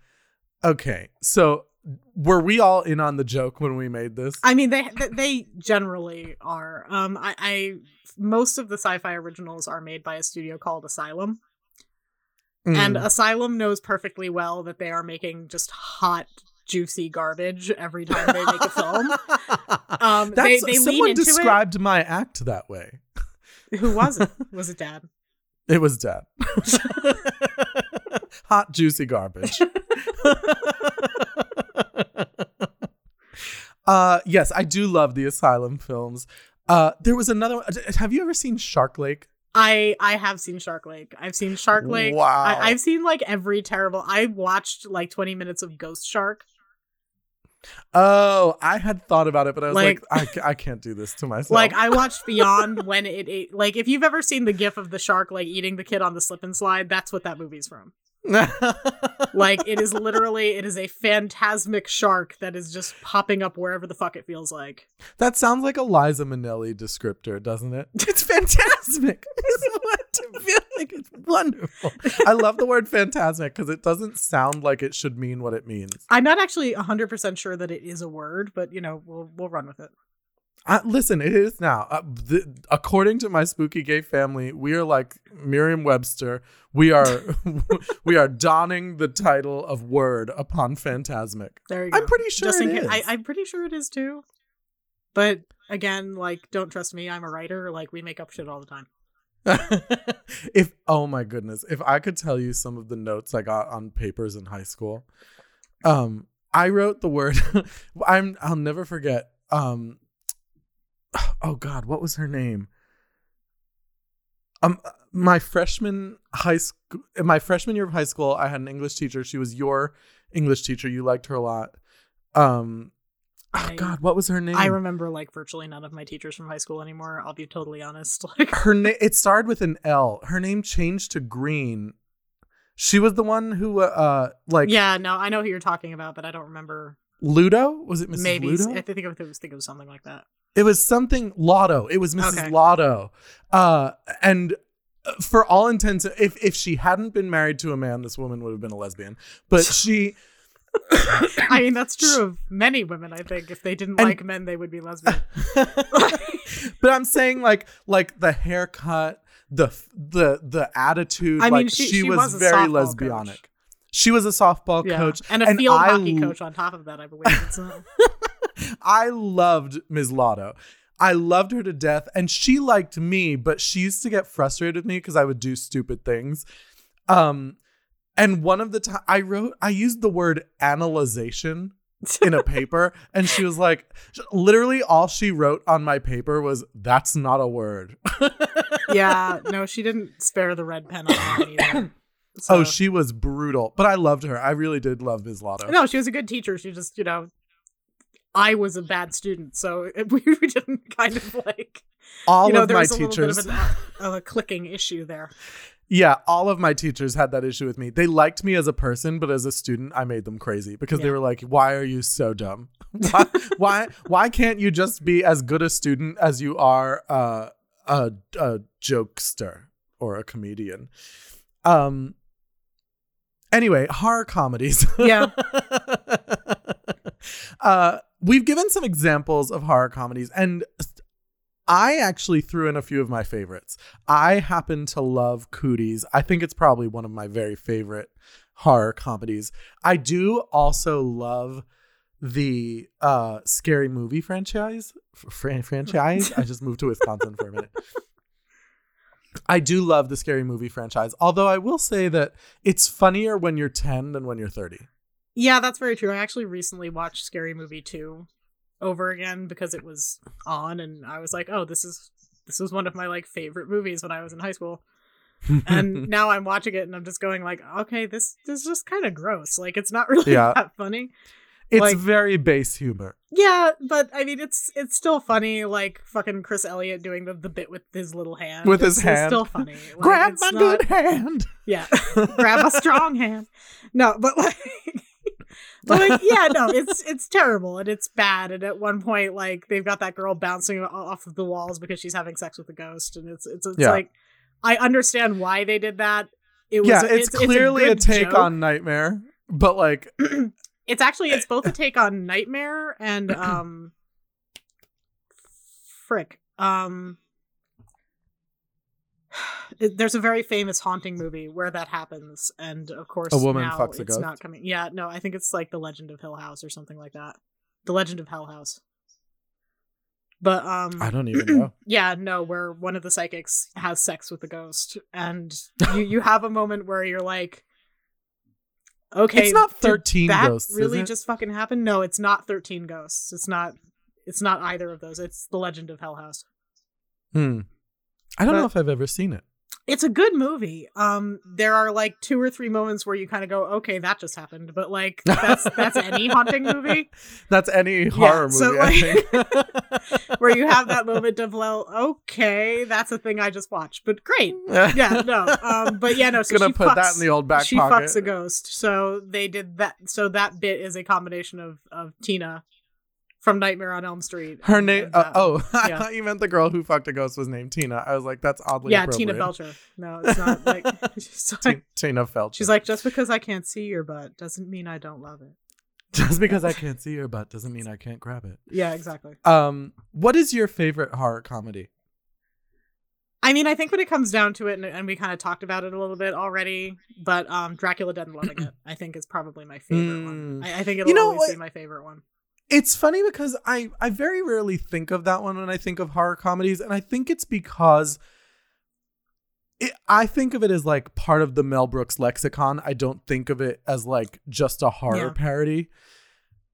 [0.63, 1.65] okay, so
[2.15, 4.35] were we all in on the joke when we made this?
[4.43, 6.85] I mean, they they- generally are.
[6.89, 7.73] Um, I, I
[8.17, 11.39] most of the sci-fi originals are made by a studio called Asylum,
[12.65, 13.05] and Mm.
[13.05, 16.27] Asylum knows perfectly well that they are making just hot,
[16.67, 19.09] juicy garbage every time they make a film.
[20.01, 21.25] Um, they- they someone into it.
[21.25, 22.99] described my act that way.
[23.79, 24.29] Who was it?
[24.51, 25.03] Was it Dad?
[25.67, 26.23] It was dad.
[28.45, 29.61] Hot juicy garbage.
[33.91, 36.27] Uh yes, I do love the asylum films.
[36.67, 37.65] Uh there was another one.
[37.97, 39.27] Have you ever seen Shark Lake?
[39.53, 41.13] I I have seen Shark Lake.
[41.19, 42.15] I've seen Shark Lake.
[42.15, 42.43] Wow.
[42.43, 44.03] I, I've seen like every terrible.
[44.07, 46.43] I watched like 20 minutes of Ghost Shark.
[47.93, 50.93] Oh, I had thought about it, but I was like, Like- I, I can't do
[50.95, 51.51] this to myself.
[51.51, 53.53] Like I watched Beyond when it ate.
[53.53, 56.13] Like if you've ever seen the gif of the shark like eating the kid on
[56.13, 57.93] the slip and slide, that's what that movie's from.
[59.33, 63.87] Like it is literally it is a phantasmic shark that is just popping up wherever
[63.87, 64.87] the fuck it feels like.
[65.19, 67.87] that sounds like a Liza Minnelli descriptor, doesn't it?
[68.11, 69.25] It's fantastic.
[70.35, 71.91] I feel like it's wonderful.
[72.25, 75.65] I love the word phantasmic because it doesn't sound like it should mean what it
[75.67, 76.05] means.
[76.09, 79.49] I'm not actually 100% sure that it is a word, but you know, we'll we'll
[79.49, 79.89] run with it.
[80.67, 81.87] Uh, listen, it is now.
[81.89, 86.43] Uh, th- according to my spooky gay family, we are like Merriam-Webster.
[86.71, 87.21] We are
[88.03, 91.61] we are donning the title of word upon phantasmic.
[91.67, 91.97] There you go.
[91.97, 92.87] I'm pretty sure Just it case, is.
[92.89, 94.23] I, I'm pretty sure it is too.
[95.13, 97.09] But again, like, don't trust me.
[97.09, 97.71] I'm a writer.
[97.71, 98.87] Like, we make up shit all the time.
[100.53, 103.67] if oh my goodness, if I could tell you some of the notes I got
[103.69, 105.05] on papers in high school,
[105.83, 107.37] um, I wrote the word.
[108.05, 109.31] I'm I'll never forget.
[109.49, 109.97] Um,
[111.41, 112.67] oh God, what was her name?
[114.63, 114.79] Um,
[115.11, 119.23] my freshman high school, my freshman year of high school, I had an English teacher.
[119.23, 119.93] She was your
[120.31, 120.87] English teacher.
[120.87, 121.71] You liked her a lot.
[122.35, 122.91] Um,
[123.53, 124.55] oh I- God, what was her name?
[124.55, 127.21] I remember like virtually none of my teachers from high school anymore.
[127.25, 128.23] I'll be totally honest.
[128.39, 130.19] Like, her name it started with an L.
[130.23, 131.93] Her name changed to Green.
[132.75, 136.15] She was the one who uh like yeah, no, I know who you're talking about,
[136.15, 136.97] but I don't remember.
[137.21, 137.71] Ludo?
[137.71, 138.23] Was it Mrs.
[138.23, 138.71] Maybe Ludo?
[138.71, 140.23] I think it was, I think it was something like that.
[140.55, 141.87] It was something Lotto.
[141.87, 142.37] It was Mrs.
[142.37, 142.49] Okay.
[142.49, 143.11] Lotto.
[143.51, 144.55] Uh and
[145.05, 148.43] uh, for all intents if if she hadn't been married to a man, this woman
[148.43, 149.17] would have been a lesbian.
[149.49, 150.15] But she
[151.49, 153.13] I mean, that's true of many women.
[153.13, 155.21] I think if they didn't And- like men, they would be lesbian.
[155.55, 161.41] but I'm saying like like the haircut, the the the attitude.
[161.41, 163.27] I mean, like she- she, she was, was very lesbianic.
[163.27, 163.41] coach.
[163.93, 166.85] She was a softball yeah, coach and a field I hockey coach on top of
[166.85, 167.01] that.
[167.01, 167.27] I believe.
[167.51, 167.83] So.
[168.81, 170.11] I loved Ms.
[170.11, 170.53] Lotto.
[170.99, 174.75] I loved her to death, and she liked me, but she used to get frustrated
[174.75, 176.45] with me because I would do stupid things.
[177.07, 177.57] Um,
[178.15, 181.71] and one of the time I wrote, I used the word analyzation
[182.21, 183.91] in a paper, and she was like,
[184.31, 187.97] literally, all she wrote on my paper was, "That's not a word."
[188.93, 191.91] yeah, no, she didn't spare the red pen on that one either.
[192.37, 194.39] Oh, So- she was brutal, but I loved her.
[194.39, 195.41] I really did love Ms.
[195.41, 195.67] Lotto.
[195.69, 196.57] No, she was a good teacher.
[196.57, 197.27] She just, you know,
[198.33, 201.83] I was a bad student, so we, we didn't kind of like,
[202.27, 203.37] all you know, of there my was a teachers.
[203.37, 205.29] little bit of, an, of a clicking issue there.
[205.93, 207.89] Yeah, all of my teachers had that issue with me.
[207.89, 211.01] They liked me as a person, but as a student, I made them crazy because
[211.01, 212.69] they were like, "Why are you so dumb?
[213.11, 213.25] Why
[213.57, 217.49] why, why can't you just be as good a student as you are uh,
[217.87, 219.63] a a jokester
[219.99, 220.87] or a comedian?"
[221.65, 222.15] Um.
[223.51, 224.85] Anyway, horror comedies.
[224.97, 225.31] Yeah.
[227.59, 230.63] uh, we've given some examples of horror comedies, and
[231.67, 233.77] I actually threw in a few of my favorites.
[234.07, 236.03] I happen to love Cooties.
[236.13, 238.09] I think it's probably one of my very favorite
[238.55, 239.51] horror comedies.
[239.83, 241.63] I do also love
[242.21, 247.71] the uh scary movie franchise Fran- franchise i just moved to wisconsin for a minute
[249.49, 253.57] i do love the scary movie franchise although i will say that it's funnier when
[253.57, 254.87] you're 10 than when you're 30
[255.35, 256.11] Yeah, that's very true.
[256.11, 258.27] I actually recently watched Scary Movie 2
[258.81, 262.09] over again because it was on and I was like, "Oh, this is
[262.47, 264.81] this was one of my like favorite movies when I was in high school."
[265.67, 268.85] And now I'm watching it and I'm just going like, "Okay, this, this is just
[268.85, 269.57] kind of gross.
[269.57, 270.53] Like it's not really Yeah.
[270.55, 271.09] that funny."
[271.71, 275.63] it's like- very base humor Yeah, but I mean, it's it's still funny.
[275.65, 278.67] Like fucking Chris Elliott doing the, the bit with his little hand.
[278.67, 279.29] With his It's- it's hand.
[279.29, 279.75] still funny.
[279.95, 281.87] Like, grab it's my not- good hand Yeah,
[282.35, 283.47] grab a strong hand.
[283.93, 284.57] No, but like,
[285.85, 288.51] but like, yeah, no, it's it's terrible and it's bad.
[288.51, 291.99] And at one point, like they've got that girl bouncing off of the walls because
[291.99, 293.91] she's having sex with a ghost, and it's it's, it's Yeah.
[293.91, 294.11] like
[294.63, 296.29] I understand why they did that.
[296.69, 298.37] It was yeah a- it's, clearly a, good take joke.
[298.37, 300.13] on nightmare but like
[300.87, 303.91] It's actually it's both a take on Nightmare and um
[306.07, 306.39] frick.
[306.57, 307.17] Um
[309.95, 313.77] there's a very famous haunting movie where that happens and of course A woman now
[313.77, 314.21] fucks a it's ghost?
[314.21, 314.65] not coming.
[314.65, 317.35] Yeah, no, I think it's like The Legend of Hill House or something like that.
[317.85, 318.79] The Legend of Hell House.
[320.41, 321.73] But um I don't even know.
[321.85, 325.53] yeah, no, where one of the psychics has sex with the ghost, and
[325.93, 327.63] you you have a moment where you're like,
[329.15, 330.75] okay, it's not 13 that ghosts.
[330.75, 331.83] really just fucking happened?
[331.83, 333.31] No, it's not thirteen ghosts.
[333.31, 333.73] It's not.
[334.25, 335.19] It's not either of those.
[335.19, 336.43] It's the Legend of Hell House.
[337.33, 337.61] Hmm.
[338.37, 339.43] I don't know if I've ever seen it.
[339.87, 340.87] It's a good movie.
[340.95, 344.19] Um, there are like two or three moments where you kind of go, okay, that
[344.19, 347.09] just happened, but like that's that's any haunting movie.
[347.49, 349.47] That's any horror movie, so, like- think.
[350.39, 354.23] where you have that moment of well okay that's a thing i just watched but
[354.23, 357.29] great yeah no um but yeah no so Gonna she put fucks, that in the
[357.29, 358.05] old back she pocket.
[358.05, 362.13] fucks a ghost so they did that so that bit is a combination of of
[362.23, 362.63] tina
[363.41, 365.09] from nightmare on elm street Her name.
[365.13, 365.99] Uh, oh, I Yeah.
[365.99, 368.01] thought you meant the girl who fucked a ghost was named Tina.
[368.07, 370.85] I was like, that's oddly yeah tina belcher no it's not like
[371.19, 372.55] she's like, Tina Felcher.
[372.55, 375.51] she's like just because i can't see your butt doesn't mean i don't love it
[376.13, 378.59] just because I can't see your butt doesn't mean I can't grab it.
[378.69, 381.87] yeah exactly Um, what is your favorite horror comedy?
[383.43, 385.39] I mean, I think when it comes down to it, and, and we kind of
[385.39, 388.93] talked about it a little bit already, but um, Dracula Dead and Loving It, I
[388.93, 390.61] think is probably my favorite one.
[390.61, 390.65] Mm.
[390.65, 391.49] I, I think it'll You know always what?
[391.51, 392.21] be my favorite one.
[392.71, 396.11] It's funny because I I very rarely think of that one when I think of
[396.11, 398.17] horror comedies, and I think it's because
[399.79, 402.81] it, I think of it as like part of the Mel Brooks lexicon.
[402.85, 405.29] I don't think of it as like just a horror Yeah.
[405.35, 405.89] parody,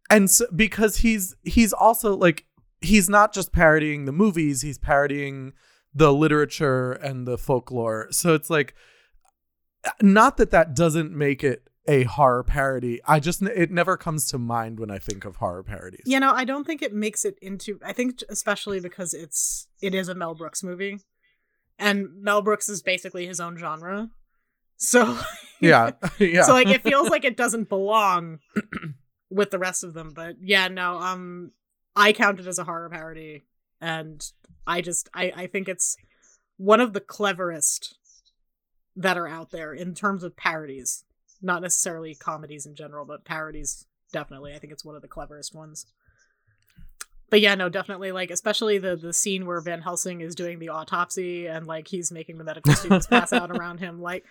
[0.10, 2.46] and so, because he's he's also like
[2.80, 5.54] he's not just parodying the movies; he's parodying
[5.96, 8.08] the literature and the folklore.
[8.12, 8.76] So it's like
[10.02, 13.02] not that that doesn't make it a horror parody.
[13.06, 16.04] I just it never comes to mind when I think of horror parodies.
[16.06, 17.80] You know, I don't think it makes it into.
[17.84, 21.00] I think especially because it's it is a Mel Brooks movie,
[21.80, 24.10] and Mel Brooks is basically his own genre.
[24.78, 25.18] So
[25.62, 26.44] yeah, yeah.
[26.44, 28.40] so like it feels like it doesn't belong
[29.30, 30.14] with the rest of them.
[30.14, 31.52] But yeah, no, um,
[31.96, 33.46] I count it as a horror parody,
[33.82, 34.24] and
[34.66, 35.98] I just I I think it's
[36.58, 37.96] one of the cleverest
[38.96, 41.04] that are out there in terms of parodies.
[41.42, 44.54] Not necessarily comedies in general, but parodies definitely.
[44.54, 45.86] I think it's one of the cleverest ones.
[47.30, 50.70] But yeah, no, definitely like especially the the scene where Van Helsing is doing the
[50.70, 54.24] autopsy and like he's making the medical students pass out around him like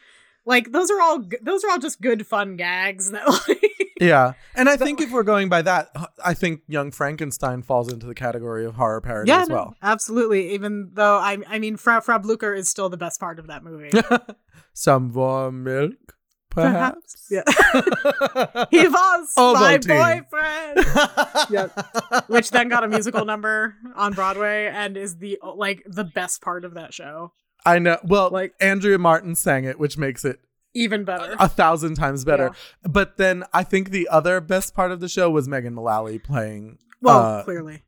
[0.47, 4.69] like those are all those are all just good fun gags that like yeah, and
[4.69, 5.91] I think if we're going by that,
[6.23, 9.75] I think Young Frankenstein falls into the category of horror parody yeah as no, well.
[9.83, 13.49] absolutely even though I I mean Frau Frau Blucher is still the best part of
[13.49, 13.91] that movie
[14.73, 16.16] Some warm milk,
[16.63, 17.27] perhaps.
[17.31, 17.43] yeah
[18.71, 20.25] he was my Ovaltine.
[20.31, 22.23] boyfriend Yeah.
[22.29, 26.65] which then got a musical number on Broadway and is the like the best part
[26.65, 27.33] of that show
[27.65, 27.99] I know.
[28.05, 30.39] Well, Like- Andrea Martin sang it, which makes it
[30.73, 32.53] even better a thousand times better.
[32.85, 36.79] But then I think the other best part of the show was Megan Mullally playing.
[37.03, 37.83] well uh, clearly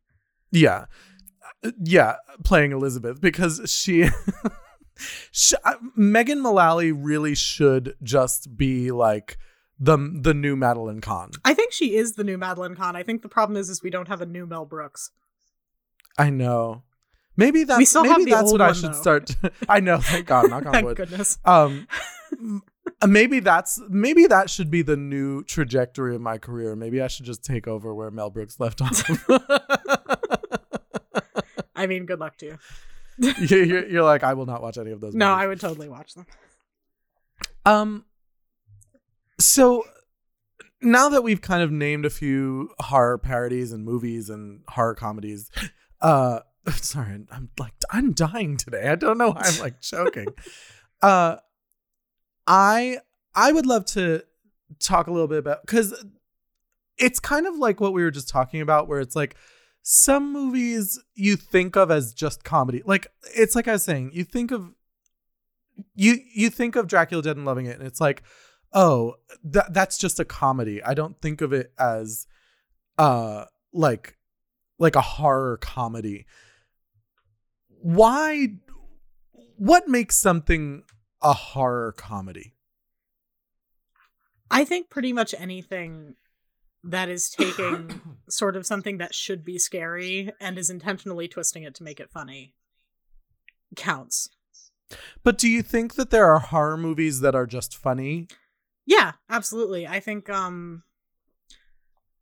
[0.50, 0.86] Yeah.
[1.64, 4.08] Uh, Yeah, playing Elizabeth because she,
[5.30, 9.38] she uh, Megan Mullally really should just be like
[9.78, 11.30] the the new Madeline Kahn.
[11.44, 13.90] I think she is the new Madeline Kahn I think the problem is is we
[13.90, 15.10] don't have a new Mel Brooks
[16.18, 16.82] I know.
[17.36, 19.00] Maybe that's We still maybe have the that's what I one, should though.
[19.00, 19.36] start.
[19.68, 20.96] I know, thank God, knock on thank wood.
[20.96, 21.86] goodness Um
[23.06, 26.74] maybe that's maybe that should be the new trajectory of my career.
[26.74, 29.08] Maybe I should just take over where Mel Brooks left off.
[31.76, 32.58] I mean good luck to you
[33.38, 35.14] you're, you're, you're like I will not watch any of those.
[35.14, 35.42] no movies.
[35.42, 36.26] I would totally watch them
[37.66, 38.04] Um.
[39.40, 39.84] So
[40.80, 45.50] now that we've kind of named a few horror parodies and movies and horror comedies,
[46.00, 46.40] uh,
[46.76, 48.88] sorry, I'm like I'm dying today.
[48.88, 50.28] I don't know why I'm like choking.
[51.02, 51.36] uh,
[52.46, 52.98] I
[53.34, 54.22] I would love to
[54.78, 56.04] talk a little bit about because
[56.98, 59.36] it's kind of like what we were just talking about, where it's like
[59.90, 62.82] some movies you think of as just comedy.
[62.84, 64.74] Like it's like I was saying, you think of
[65.94, 68.22] you you think of Dracula Dead and Loving It, and it's like,
[68.74, 70.82] oh, that that's just a comedy.
[70.82, 72.26] I don't think of it as
[72.98, 74.18] uh like
[74.78, 76.26] like a horror comedy.
[77.68, 78.48] Why
[79.56, 80.82] what makes something
[81.22, 82.52] a horror comedy?
[84.50, 86.16] I think pretty much anything
[86.84, 91.74] that is taking sort of something that should be scary and is intentionally twisting it
[91.76, 92.54] to make it funny
[93.76, 94.30] counts.
[95.22, 98.26] But do you think that there are horror movies that are just funny?
[98.86, 99.86] Yeah, absolutely.
[99.86, 100.82] I think um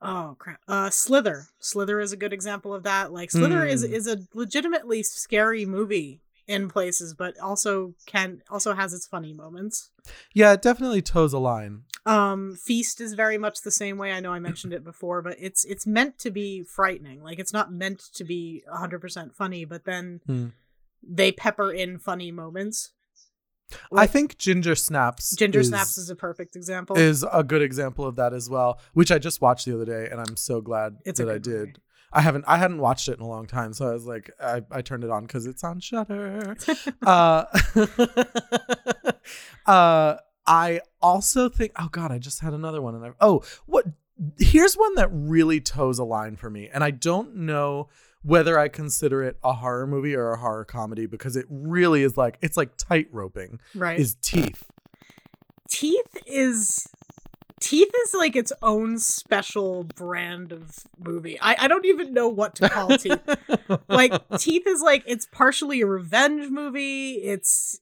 [0.03, 0.61] Oh crap.
[0.69, 1.47] Uh Slither.
[1.61, 3.13] Slither is a good example of that.
[3.13, 3.93] Like Slither is Mm.
[3.93, 9.91] is a legitimately scary movie in places, but also can also has its funny moments.
[10.35, 11.85] Yeah, it definitely toes a line.
[12.07, 14.13] Um Feast is very much the same way.
[14.13, 17.23] I know I mentioned it before, but it's it's meant to be frightening.
[17.23, 20.47] Like it's not meant to be 100% funny, but then Hmm.
[21.03, 22.93] they pepper in funny moments.
[23.93, 25.35] I think Ginger Snaps.
[25.35, 26.97] Ginger is, Snaps is a perfect example.
[26.97, 30.09] is a good example of that as well, which I just watched the other day,
[30.09, 31.59] and I'm so glad It's that I did.
[31.59, 31.73] movie.
[32.13, 34.63] I haven't I hadn't watched it in a long time, so I was like, I,
[34.71, 36.57] I turned it on because it's on Shudder.
[37.03, 37.45] uh,
[39.67, 40.17] uh,
[40.47, 41.73] I also think.
[41.77, 43.87] Oh God, I just had another one, and I oh what?
[44.39, 47.89] Here's one that really toes a line for me, and I don't know
[48.23, 52.17] whether I consider it a horror movie or a horror comedy because it really is
[52.17, 53.61] like it's like tight roping.
[53.75, 53.99] right.
[53.99, 54.65] Is Teeth?
[55.69, 56.89] Teeth is
[57.61, 61.39] Teeth is like its own special brand of movie.
[61.41, 63.21] I, I don't even know what to call Teeth.
[63.89, 67.13] like Teeth is like it's partially a revenge movie.
[67.15, 67.81] It's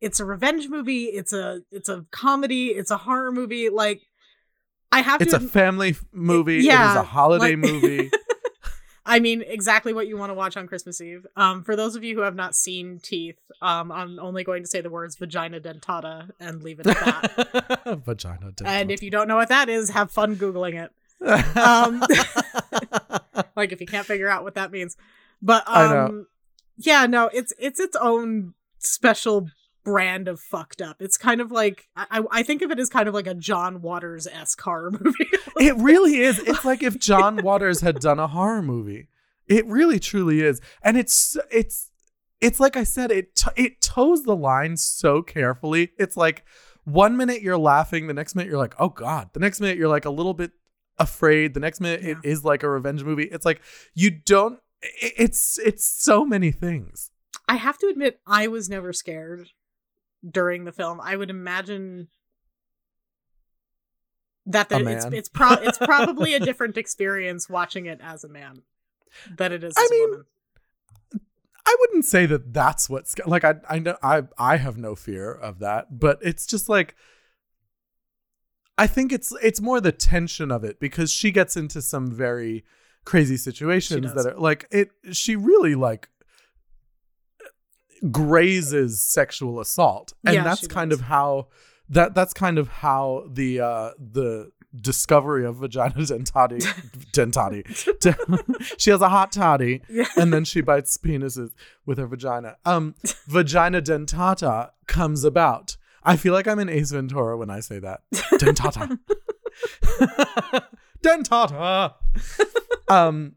[0.00, 1.04] it's a revenge movie.
[1.04, 2.68] It's a it's a comedy.
[2.68, 3.68] It's a horror movie.
[3.68, 4.02] Like
[4.92, 5.36] I have it's to.
[5.38, 6.58] a family movie.
[6.58, 8.10] it yeah, is a holiday like- movie.
[9.08, 11.24] I mean, exactly what you want to watch on Christmas Eve.
[11.36, 14.68] Um, for those of you who have not seen Teeth, um, I'm only going to
[14.68, 18.00] say the words vagina dentata and leave it at that.
[18.04, 18.50] Vagina.
[18.50, 18.66] dentata.
[18.66, 20.90] and if you don't know what that is, have fun googling it.
[21.56, 22.02] um,
[23.56, 24.96] like if you can't figure out what that means
[25.40, 26.04] but I know.
[26.04, 26.26] um
[26.76, 29.48] yeah no it's it's its own special
[29.86, 33.06] brand of fucked up it's kind of like i i think of it as kind
[33.08, 36.38] of like a john waters-esque horror movie it really is.
[36.40, 39.08] It's like if John Waters had done a horror movie.
[39.46, 40.60] It really truly is.
[40.82, 41.90] And it's it's
[42.42, 45.92] it's like I said it t- it toes the line so carefully.
[45.98, 46.44] It's like
[46.84, 49.88] one minute you're laughing, the next minute you're like, "Oh god." The next minute you're
[49.88, 50.50] like a little bit
[50.98, 51.54] afraid.
[51.54, 52.30] The next minute it Yeah.
[52.30, 53.24] is like a revenge movie.
[53.24, 53.62] It's like
[53.94, 57.10] you don't it- it's it's so many things.
[57.48, 59.48] i have to admit i was never scared
[60.30, 62.08] during the film i would imagine
[64.46, 68.62] that the, it's it's pro- it's probably a different experience watching it as a man
[69.36, 70.24] than it is I as a mean, woman.
[71.66, 73.44] I wouldn't say that that's what's like.
[73.44, 76.94] I I know I I have no fear of that, but it's just like
[78.78, 82.64] I think it's it's more the tension of it because she gets into some very
[83.04, 84.90] crazy situations that are like it.
[85.10, 86.08] She really like
[88.10, 91.00] grazes sexual assault, and Yeah, that's kind does.
[91.00, 91.48] of how
[91.88, 96.60] that that's kind of how the uh the discovery of vagina dentati
[97.12, 97.62] dentati
[98.78, 100.04] she has a hot toddy Yeah.
[100.16, 101.52] and then she bites penises
[101.86, 102.56] with her vagina.
[102.66, 102.94] Um,
[103.26, 105.76] vagina dentata comes about.
[106.02, 108.00] I feel like I'm in Ace Ventura when I say that.
[108.34, 108.98] Dentata.
[111.02, 111.94] dentata.
[112.88, 113.34] Um,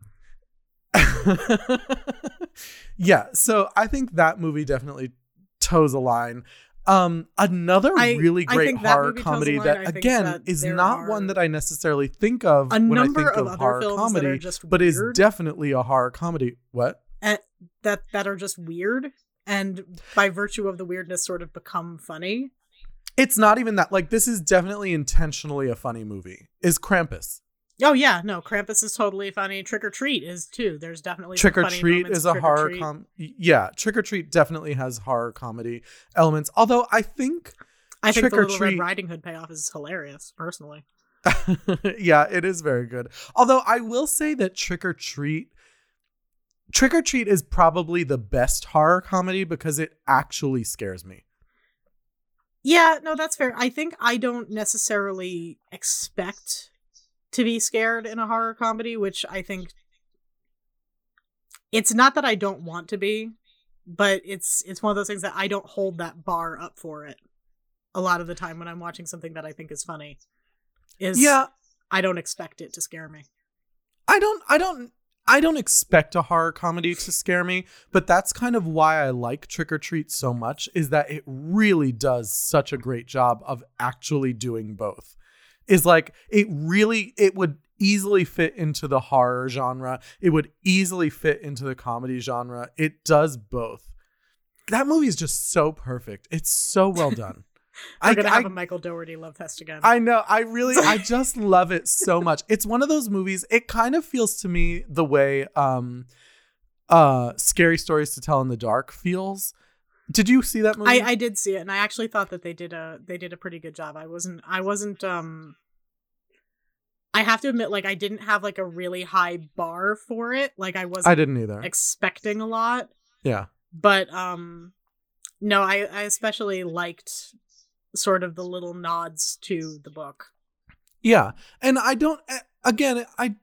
[3.00, 3.28] yeah.
[3.34, 5.12] So I think that movie definitely
[5.60, 6.44] toes a line.
[6.86, 9.68] Um, another I- really great that horror movie toes a comedy line.
[9.68, 13.26] that again that is not one that I necessarily think of a when I number
[13.26, 16.12] think of of other horror films comedy, that are just but is definitely a horror
[16.12, 16.58] comedy.
[16.72, 17.02] What?
[17.84, 19.12] that that are just weird
[19.46, 22.52] and by virtue of the weirdness sort of become funny.
[23.18, 23.92] It's not even that.
[23.92, 26.48] Like, this is definitely intentionally a funny movie.
[26.62, 27.42] Is Krampus?
[27.82, 29.64] Oh yeah, no, Krampus is totally funny.
[29.64, 30.78] Trick or Treat is too.
[30.80, 33.06] There's definitely trick or treat is a horror com.
[33.18, 35.84] Yeah, Trick or Treat definitely has horror comedy
[36.16, 36.50] elements.
[36.56, 37.54] Although I think,
[38.04, 40.84] I think the Little Treat- Red Riding Hood payoff is hilarious, personally.
[41.98, 43.08] yeah, it is very good.
[43.36, 45.50] Although I will say that Trick or Treat,
[46.74, 51.24] Trick or Treat is probably the best horror comedy because it actually scares me.
[52.62, 53.54] Yeah, no, that's fair.
[53.56, 56.69] I think I don't necessarily expect
[57.32, 59.72] to be scared in a horror comedy, which I think
[61.72, 63.32] it's not that I don't want to be,
[63.86, 67.06] but it's it's one of those things that I don't hold that bar up for
[67.06, 67.18] it.
[67.96, 70.18] A lot of the time when I'm watching something that I think is funny,
[71.00, 71.48] is Yeah,
[71.92, 73.24] I don't expect it to scare me.
[74.08, 74.92] I don't I don't
[75.28, 79.12] I don't expect a horror comedy to scare me, but that's kind of why I
[79.12, 83.44] like Trick or Treat so much is that it really does such a great job
[83.46, 85.16] of actually doing both.
[85.70, 90.02] Is like it really it would easily fit into the horror genre.
[90.20, 92.70] It would easily fit into the comedy genre.
[92.78, 93.90] It does both.
[94.70, 96.28] That movie is just so perfect.
[96.32, 97.44] It's so well done.
[98.04, 99.80] We're gonna have I- a Michael Dougherty love fest again.
[99.84, 100.24] I know.
[100.28, 102.42] I really, I just love it so much.
[102.50, 103.46] It's one of those movies.
[103.50, 106.06] It kind of feels to me the way um,
[106.90, 109.54] uh, Scary Stories to Tell in the Dark feels.
[110.12, 111.02] Did you see that movie?
[111.02, 113.34] I, I did see it, and I actually thought that they did a they did
[113.34, 113.96] a pretty good job.
[113.96, 115.56] I wasn't I wasn't um
[117.14, 120.54] I have to admit, like I didn't have like a really high bar for it.
[120.58, 121.62] Like I wasn't I didn't either.
[121.62, 122.90] expecting a lot.
[123.24, 123.46] yeah.
[123.74, 124.74] But um
[125.42, 127.12] no, I, I especially liked
[127.96, 130.28] sort of the little nods to the book.
[131.02, 131.32] Yeah.
[131.62, 132.20] And I don't
[132.64, 133.36] again, I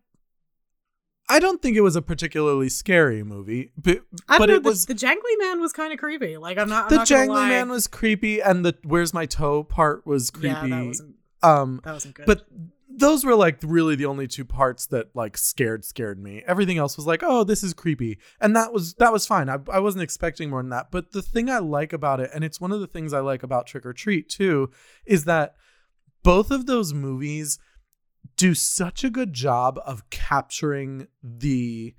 [1.28, 4.62] I don't think it was a particularly scary movie, but I but don't know, it
[4.62, 6.36] the, was the jangly man was kind of creepy.
[6.36, 7.48] Like I'm not I'm the not jangly lie.
[7.48, 10.68] man was creepy and the where's my toe part was creepy.
[10.68, 12.26] Yeah, that wasn't um that wasn't good.
[12.26, 12.46] but
[12.88, 16.96] those were like really the only two parts that like scared scared me everything else
[16.96, 20.02] was like oh this is creepy and that was that was fine I, I wasn't
[20.02, 22.80] expecting more than that but the thing i like about it and it's one of
[22.80, 24.70] the things i like about trick or treat too
[25.04, 25.56] is that
[26.22, 27.58] both of those movies
[28.36, 31.94] do such a good job of capturing the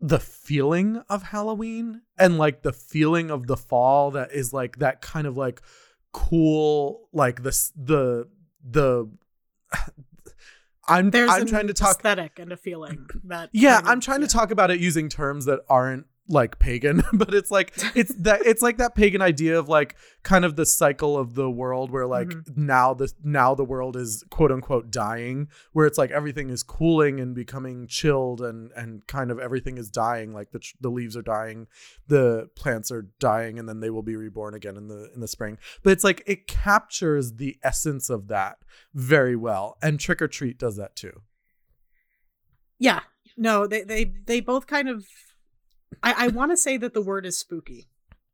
[0.00, 5.00] the feeling of halloween and like the feeling of the fall that is like that
[5.00, 5.60] kind of like
[6.12, 8.28] cool like the the
[8.62, 9.10] the
[10.88, 14.00] I'm there's I'm trying to talk aesthetic and a feeling that yeah, kind of- I'm
[14.00, 14.26] trying yeah.
[14.28, 18.44] to talk about it using terms that aren't like pagan, but it's like it's that
[18.44, 22.06] it's like that pagan idea of like kind of the cycle of the world where
[22.06, 22.66] like Mm-hmm.
[22.66, 27.20] now the now the world is quote unquote dying, where it's like everything is cooling
[27.20, 31.22] and becoming chilled and and kind of everything is dying, like the the leaves are
[31.22, 31.66] dying,
[32.08, 35.28] the plants are dying, and then they will be reborn again in the in the
[35.28, 35.58] spring.
[35.82, 38.58] But it's like it captures the essence of that
[38.94, 41.22] very well, and Trick or Treat does that too.
[42.78, 43.00] Yeah.
[43.36, 45.04] No, they they they both kind of
[46.02, 47.88] I, I want to say that the word is spooky.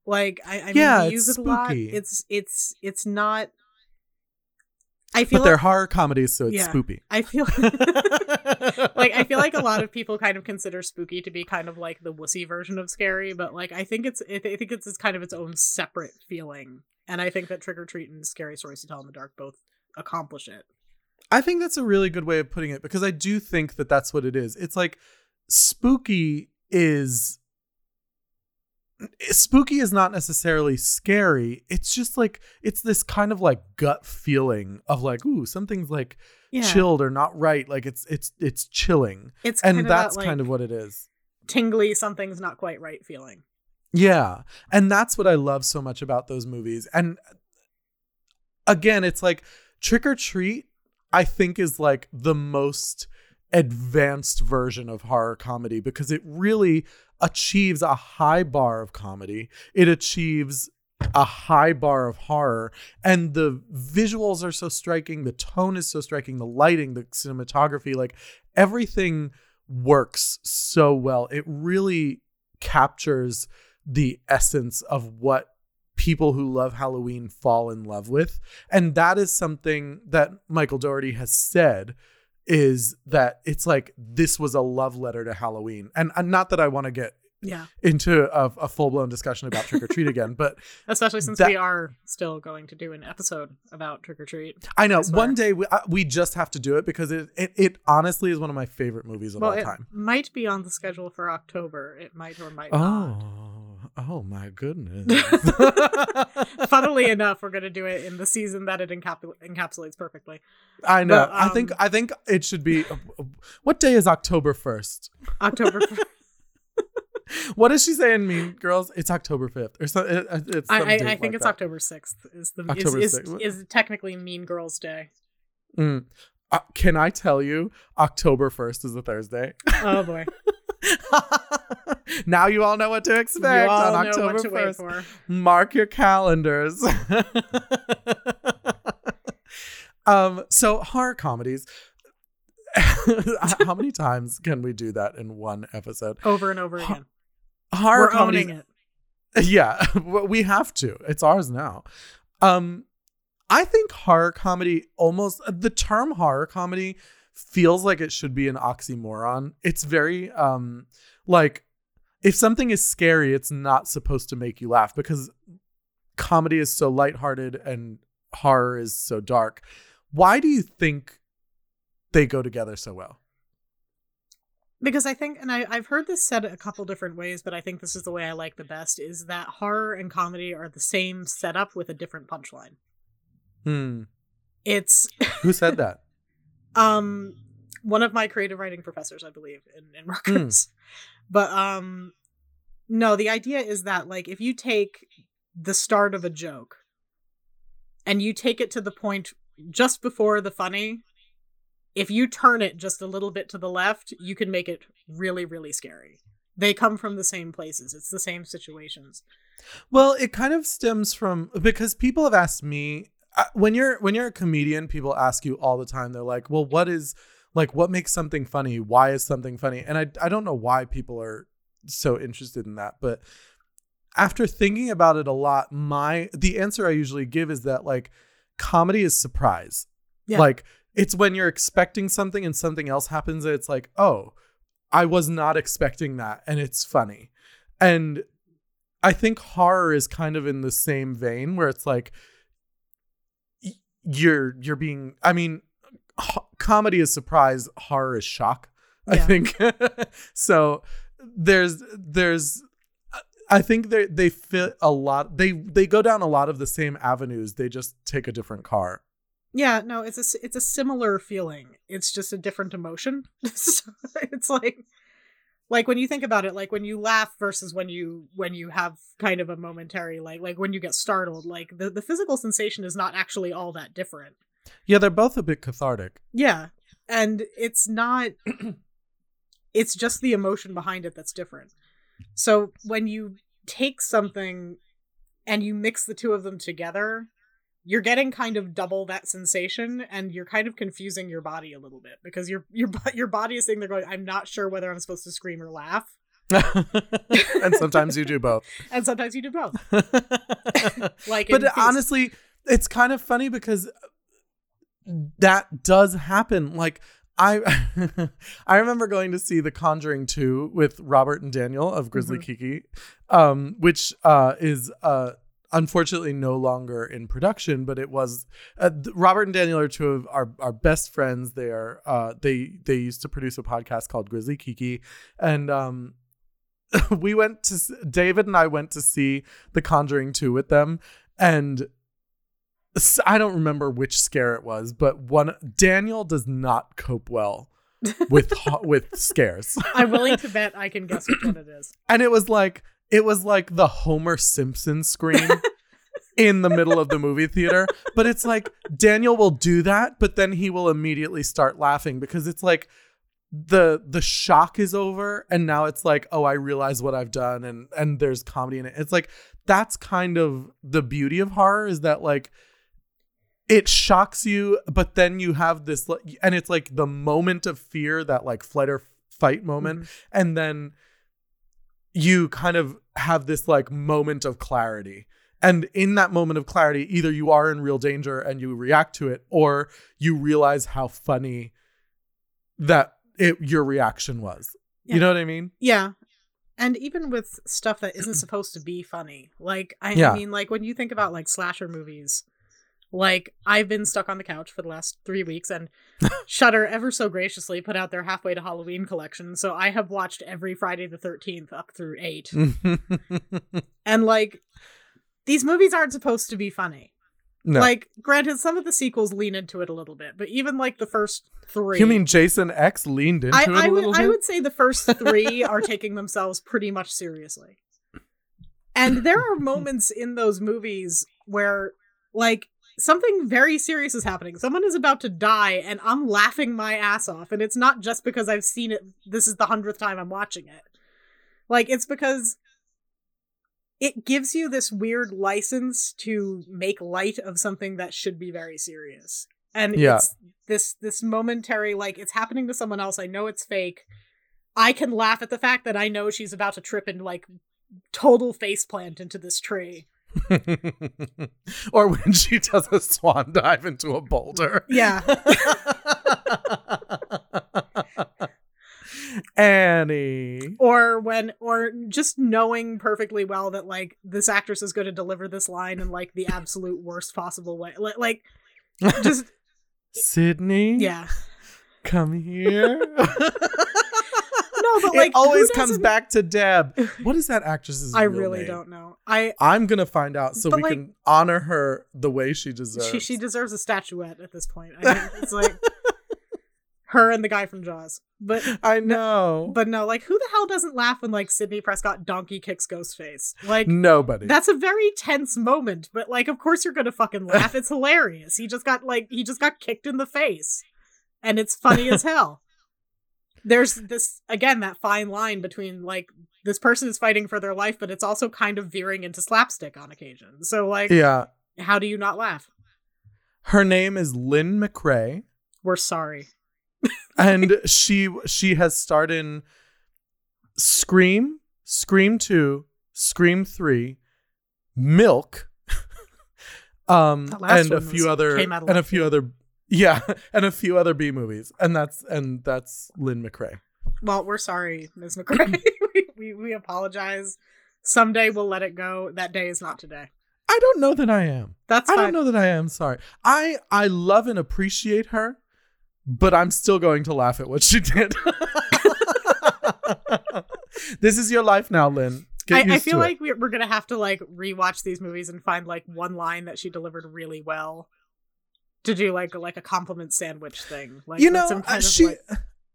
[0.07, 1.67] Like I, I Yeah, it's use it a lot.
[1.67, 1.91] spooky.
[1.91, 3.51] It's it's it's not
[5.15, 6.73] I feel But they're horror comedies, so it's Yeah.
[6.73, 7.01] spoopy.
[7.11, 7.45] I feel
[8.97, 11.69] like I feel like a lot of people kind of consider spooky to be kind
[11.69, 14.87] of like the wussy version of scary, but like I think it's I think it's,
[14.87, 16.81] it's kind of its own separate feeling.
[17.09, 19.33] And I think that Trick or Treat and Scary Stories to Tell in the Dark
[19.37, 19.57] both
[19.97, 20.65] accomplish it.
[21.31, 23.89] I think that's a really good way of putting it because I do think that
[23.89, 24.57] that's what it is.
[24.57, 24.99] It's like
[25.49, 27.39] spooky is
[29.31, 31.65] spooky is not necessarily scary.
[31.69, 36.17] It's just like it's this kind of like gut feeling of like ooh something's like
[36.51, 36.63] Yeah.
[36.63, 37.69] chilled or not right.
[37.69, 40.61] Like it's it's it's chilling, It's and kind of that's that, like, kind of what
[40.61, 41.09] it is.
[41.47, 43.43] tingly something's not quite right feeling.
[43.93, 44.43] Yeah.
[44.71, 46.89] And that's what I love so much about those movies.
[46.95, 47.19] And
[48.67, 49.43] again, it's like
[49.81, 50.67] Trick or Treat,
[51.13, 53.07] I think, is like the most
[53.53, 56.87] advanced version of horror comedy because it really
[57.23, 59.49] achieves a high bar of comedy.
[59.73, 60.69] It achieves
[61.15, 66.01] a high bar of horror and the visuals are so striking the tone is so
[66.01, 68.15] striking the lighting the cinematography like
[68.55, 69.33] everything
[69.69, 72.21] works so well it really
[72.61, 73.49] captures
[73.85, 75.49] the essence of what
[75.97, 78.41] people who love Halloween fall in love with.
[78.71, 81.95] And that is something that Michael Dougherty has said
[82.47, 85.91] is that it's like this was a love letter to Halloween.
[85.95, 87.13] And, and not that I want to get
[87.43, 87.67] Yeah.
[87.83, 90.57] into a, a full blown discussion about trick or treat again, but
[90.89, 94.57] Especially since That- we are still going to do an episode about trick or treat.
[94.77, 97.29] I know I one day we, uh, we just have to do it because it,
[97.37, 99.87] it, it honestly is one of my favorite movies of Well, all it time.
[99.93, 101.97] might be on the schedule for October.
[102.01, 103.23] It might or might not.
[103.97, 105.07] Oh, my goodness.
[106.69, 110.41] Funnily enough, we're going to do it in the season that it encap- encapsulates perfectly.
[110.85, 111.27] I know.
[111.27, 112.85] But, I think um, I think it should be.
[113.63, 115.11] What day is October first?
[115.41, 115.81] October.
[117.55, 118.93] What does she say in Mean Girls?
[118.95, 120.03] It's October fifth or so.
[120.03, 121.51] It, it's I, I, I think like it's that.
[121.51, 122.27] October sixth.
[122.35, 123.41] Is the October is, is, 6th.
[123.41, 125.11] is technically Mean Girls Day.
[125.79, 126.05] Mm.
[126.51, 129.55] Uh, can I tell you, October first is a Thursday.
[129.83, 130.27] Oh boy,
[132.27, 134.77] now you all know what to you expect all on know October what to wait
[134.77, 134.79] first.
[134.79, 135.05] for.
[135.29, 136.85] Mark your calendars.
[140.07, 140.45] um.
[140.51, 141.67] So horror comedies.
[142.75, 146.19] How many times can we do that in one episode?
[146.25, 147.05] Over and over again.
[147.75, 148.45] Horror We're comedies.
[148.45, 148.67] owning it.
[149.45, 150.97] Yeah, we have to.
[151.09, 151.85] It's ours now.
[152.41, 152.85] Um,
[153.49, 156.97] I think horror comedy almost the term horror comedy
[157.35, 159.53] feels like it should be an oxymoron.
[159.63, 160.87] It's very um
[161.27, 161.65] like
[162.23, 165.31] if something is scary, it's not supposed to make you laugh because
[166.17, 167.99] comedy is so lighthearted and
[168.35, 169.63] horror is so dark.
[170.13, 171.21] Why do you think
[172.13, 173.19] they go together so well?
[174.83, 177.61] because I think, and I, I've heard this said a couple different ways, but I
[177.61, 180.69] think this is the way I like the best: is that horror and comedy are
[180.69, 182.75] the same setup with a different punchline.
[183.65, 184.03] Hmm.
[184.65, 185.09] It's
[185.43, 186.01] Who said that?
[186.75, 187.35] um
[187.83, 190.69] one of my creative writing professors, I believe, in, in Rutgers.
[191.31, 192.13] But um
[192.89, 195.07] no, the idea is that like if you take
[195.61, 196.77] the start of a joke
[198.07, 199.33] and you take it to the point
[199.71, 201.03] just before the funny,
[201.95, 204.83] if you turn it just a little bit to the left, you can make it
[205.09, 206.19] really, really scary.
[206.57, 207.95] They come from the same places.
[207.95, 209.23] It's the same situations.
[209.91, 213.11] Well, it kind of stems from because people have asked me
[213.55, 216.13] when you're when you're a comedian, people ask you all the time.
[216.13, 217.15] They're like, "Well, what is
[217.55, 218.81] like what makes something funny?
[218.81, 221.47] Why is something funny?" And I I don't know why people are
[221.87, 223.21] so interested in that, but
[224.17, 228.11] after thinking about it a lot, my the answer I usually give is that like
[228.59, 229.87] comedy is surprise.
[230.27, 230.39] Yeah.
[230.39, 230.65] Like
[230.95, 234.35] it's when you're expecting something and something else happens and it's like, "Oh,
[234.91, 237.31] I was not expecting that and it's funny."
[237.81, 238.25] And
[239.03, 242.13] I think horror is kind of in the same vein where it's like
[244.05, 245.63] you're you're being I mean
[246.19, 248.69] ho- comedy is surprise, horror is shock.
[249.07, 249.57] I think
[250.35, 250.83] so
[251.37, 252.63] there's there's
[253.51, 256.67] I think they they fit a lot they they go down a lot of the
[256.67, 257.55] same avenues.
[257.55, 259.03] They just take a different car.
[259.53, 261.77] Yeah, no, it's a it's a similar feeling.
[261.89, 263.25] It's just a different emotion.
[263.55, 264.87] So it's like
[265.73, 268.69] like when you think about it, like when you laugh versus when you when you
[268.69, 272.37] have kind of a momentary like like when you get startled, like the the physical
[272.37, 274.37] sensation is not actually all that different.
[274.87, 276.21] Yeah, they're both a bit cathartic.
[276.31, 276.69] Yeah.
[277.09, 278.33] And it's not
[279.75, 281.73] it's just the emotion behind it that's different.
[282.35, 284.77] So when you take something
[285.47, 287.29] and you mix the two of them together,
[287.85, 291.79] you're getting kind of double that sensation and you're kind of confusing your body a
[291.79, 294.91] little bit because your your your body is sitting there going I'm not sure whether
[294.91, 296.05] I'm supposed to scream or laugh.
[296.51, 298.65] and sometimes you do both.
[298.93, 299.75] And sometimes you do both.
[301.29, 302.31] Like but honestly,
[302.67, 303.91] it's kind of funny because
[305.39, 306.77] that does happen.
[306.77, 307.01] Like
[307.39, 307.61] I
[308.67, 312.43] I remember going to see The Conjuring 2 with Robert and Daniel of Grizzly Mhm.
[312.43, 312.83] Kiki,
[313.31, 315.33] um, which uh, is uh,
[315.73, 318.47] unfortunately no longer in production, but it was
[318.79, 321.53] uh, Robert and Daniel are two of our, our best friends.
[321.53, 325.01] They are uh, they they used to produce a podcast called Grizzly Kiki,
[325.39, 326.15] and um,
[327.11, 329.43] we went to David and I went to see
[329.73, 331.01] The Conjuring 2 with them
[331.39, 331.89] and
[333.27, 337.71] I don't remember which scare it was, but one Daniel does not cope well
[338.31, 338.53] with
[338.83, 339.77] with scares.
[339.95, 341.93] I'm willing to bet I can guess what it is.
[342.09, 342.83] And it was like
[343.13, 345.49] it was like the Homer Simpson scream
[346.37, 347.87] in the middle of the movie theater,
[348.17, 352.47] but it's like Daniel will do that, but then he will immediately start laughing because
[352.47, 352.89] it's like
[353.53, 357.65] the the shock is over and now it's like oh I realize what I've done
[357.65, 358.95] and and there's comedy in it.
[358.97, 359.29] It's like
[359.67, 362.51] that's kind of the beauty of horror is that like
[363.69, 367.79] it shocks you but then you have this like and it's like the moment of
[367.79, 370.01] fear that like flight or fight moment.
[370.01, 370.39] Mm-hmm.
[370.41, 370.93] And then
[372.15, 375.27] you kind of have this like moment of clarity
[375.63, 379.15] and in that moment of clarity either you are in real danger and you react
[379.17, 379.89] to it or
[380.19, 381.73] you realize how funny
[382.79, 385.15] that it your reaction was Yeah.
[385.15, 386.13] you know what i mean Yeah.
[386.79, 390.33] And even with stuff that isn't supposed to be funny, like I Yeah.
[390.33, 392.45] mean, like when you think about like slasher movies,
[393.13, 395.89] like I've been stuck on the couch for the last three weeks, and
[396.47, 400.43] Shudder ever so graciously put out their halfway to Halloween collection, so I have watched
[400.43, 402.51] every Friday the Thirteenth up through eight,
[404.07, 404.63] and like
[405.45, 407.13] these movies aren't supposed to be funny.
[407.65, 410.79] no Like, granted, some of the sequels lean into it a little bit, but even
[410.79, 414.05] like the first three, you mean jason x leaned into I, it a I would
[414.05, 417.79] little I would say the first three are taking themselves pretty much seriously.
[418.95, 421.93] And there are moments in those movies where
[422.35, 422.67] like
[422.99, 424.57] something very serious is happening.
[424.57, 428.25] Someone is about to die and I'm laughing my ass off and it's not just
[428.25, 430.83] because I've seen it this is the 100th time I'm watching it.
[431.69, 432.57] Like it's because
[434.01, 438.77] it gives you this weird license to make light of something that should be very
[438.77, 439.47] serious.
[439.75, 440.17] And Yeah.
[440.17, 440.35] it's
[440.67, 443.19] this this momentary like it's happening to someone else.
[443.19, 444.03] I know it's fake.
[444.77, 447.47] I can laugh at the fact that I know she's about to trip and like
[448.13, 450.07] total face plant into this tree.
[451.93, 455.21] or when she does a swan dive into a boulder Yeah.
[459.57, 460.61] Annie.
[460.79, 465.49] or when or just knowing perfectly well that like this actress is going to deliver
[465.49, 467.93] this line in like the absolute worst possible way.
[467.99, 468.43] Like, like
[469.23, 469.47] just
[470.13, 470.97] Sidney?
[470.97, 471.29] yeah.
[472.05, 473.01] Come here.
[474.95, 476.99] No, but it like always comes back to Deb.
[477.23, 478.67] What is that actress's I real really name?
[478.69, 479.17] don't know.
[479.27, 483.09] I I'm gonna find out so we like- can honor her the way she deserves.
[483.09, 484.93] she she deserves a statuette at this point.
[485.03, 485.77] I mean, it's like
[487.07, 488.21] her and the guy from Jaws.
[488.41, 489.71] But I know.
[489.75, 493.55] but no, like who the hell doesn't laugh when like Sidney Prescott donkey kicks Ghostface?
[493.65, 494.47] Like Nobody.
[494.47, 497.75] that's a very tense moment, but like of course you're gonna fucking laugh.
[497.75, 498.57] It's hilarious.
[498.57, 500.83] He just got like he just got kicked in the face.
[501.43, 502.61] and it's funny as hell.
[503.65, 506.31] There's this again that fine line between like
[506.65, 509.97] this person is fighting for their life, but it's also kind of veering into slapstick
[509.97, 510.63] on occasion.
[510.65, 511.47] So like, Yeah.
[511.79, 512.69] how do you not laugh?
[513.67, 515.43] Her name is Lynn McRae.
[515.83, 516.49] We're sorry.
[517.39, 519.63] and she she has starred in
[520.77, 524.17] Scream, Scream 2, Scream 3,
[524.97, 525.69] Milk,
[527.09, 529.51] um and a few other and a few other
[529.93, 530.21] yeah,
[530.53, 531.71] and a few other B movies.
[531.79, 533.81] And that's and that's Lynn McRae.
[534.23, 535.37] Well, we're sorry, Ms.
[535.37, 535.81] McRae.
[536.15, 537.59] we, we we apologize.
[538.03, 539.31] Someday we'll let it go.
[539.33, 540.31] That day is not today.
[540.69, 541.77] I don't know that I am.
[541.87, 543.19] That's I don't know that I am sorry.
[543.45, 545.59] I I love and appreciate her,
[546.27, 548.35] but I'm still going to laugh at what she did.
[551.21, 552.47] this is your life now, Lynn.
[552.71, 555.87] I, I feel like we're, we're gonna have to like rewatch these movies and find
[555.87, 558.09] like one line that she delivered really well
[559.05, 561.23] to do like like a compliment sandwich thing.
[561.27, 562.27] Like you know some uh, kind of, she.
[562.27, 562.39] like-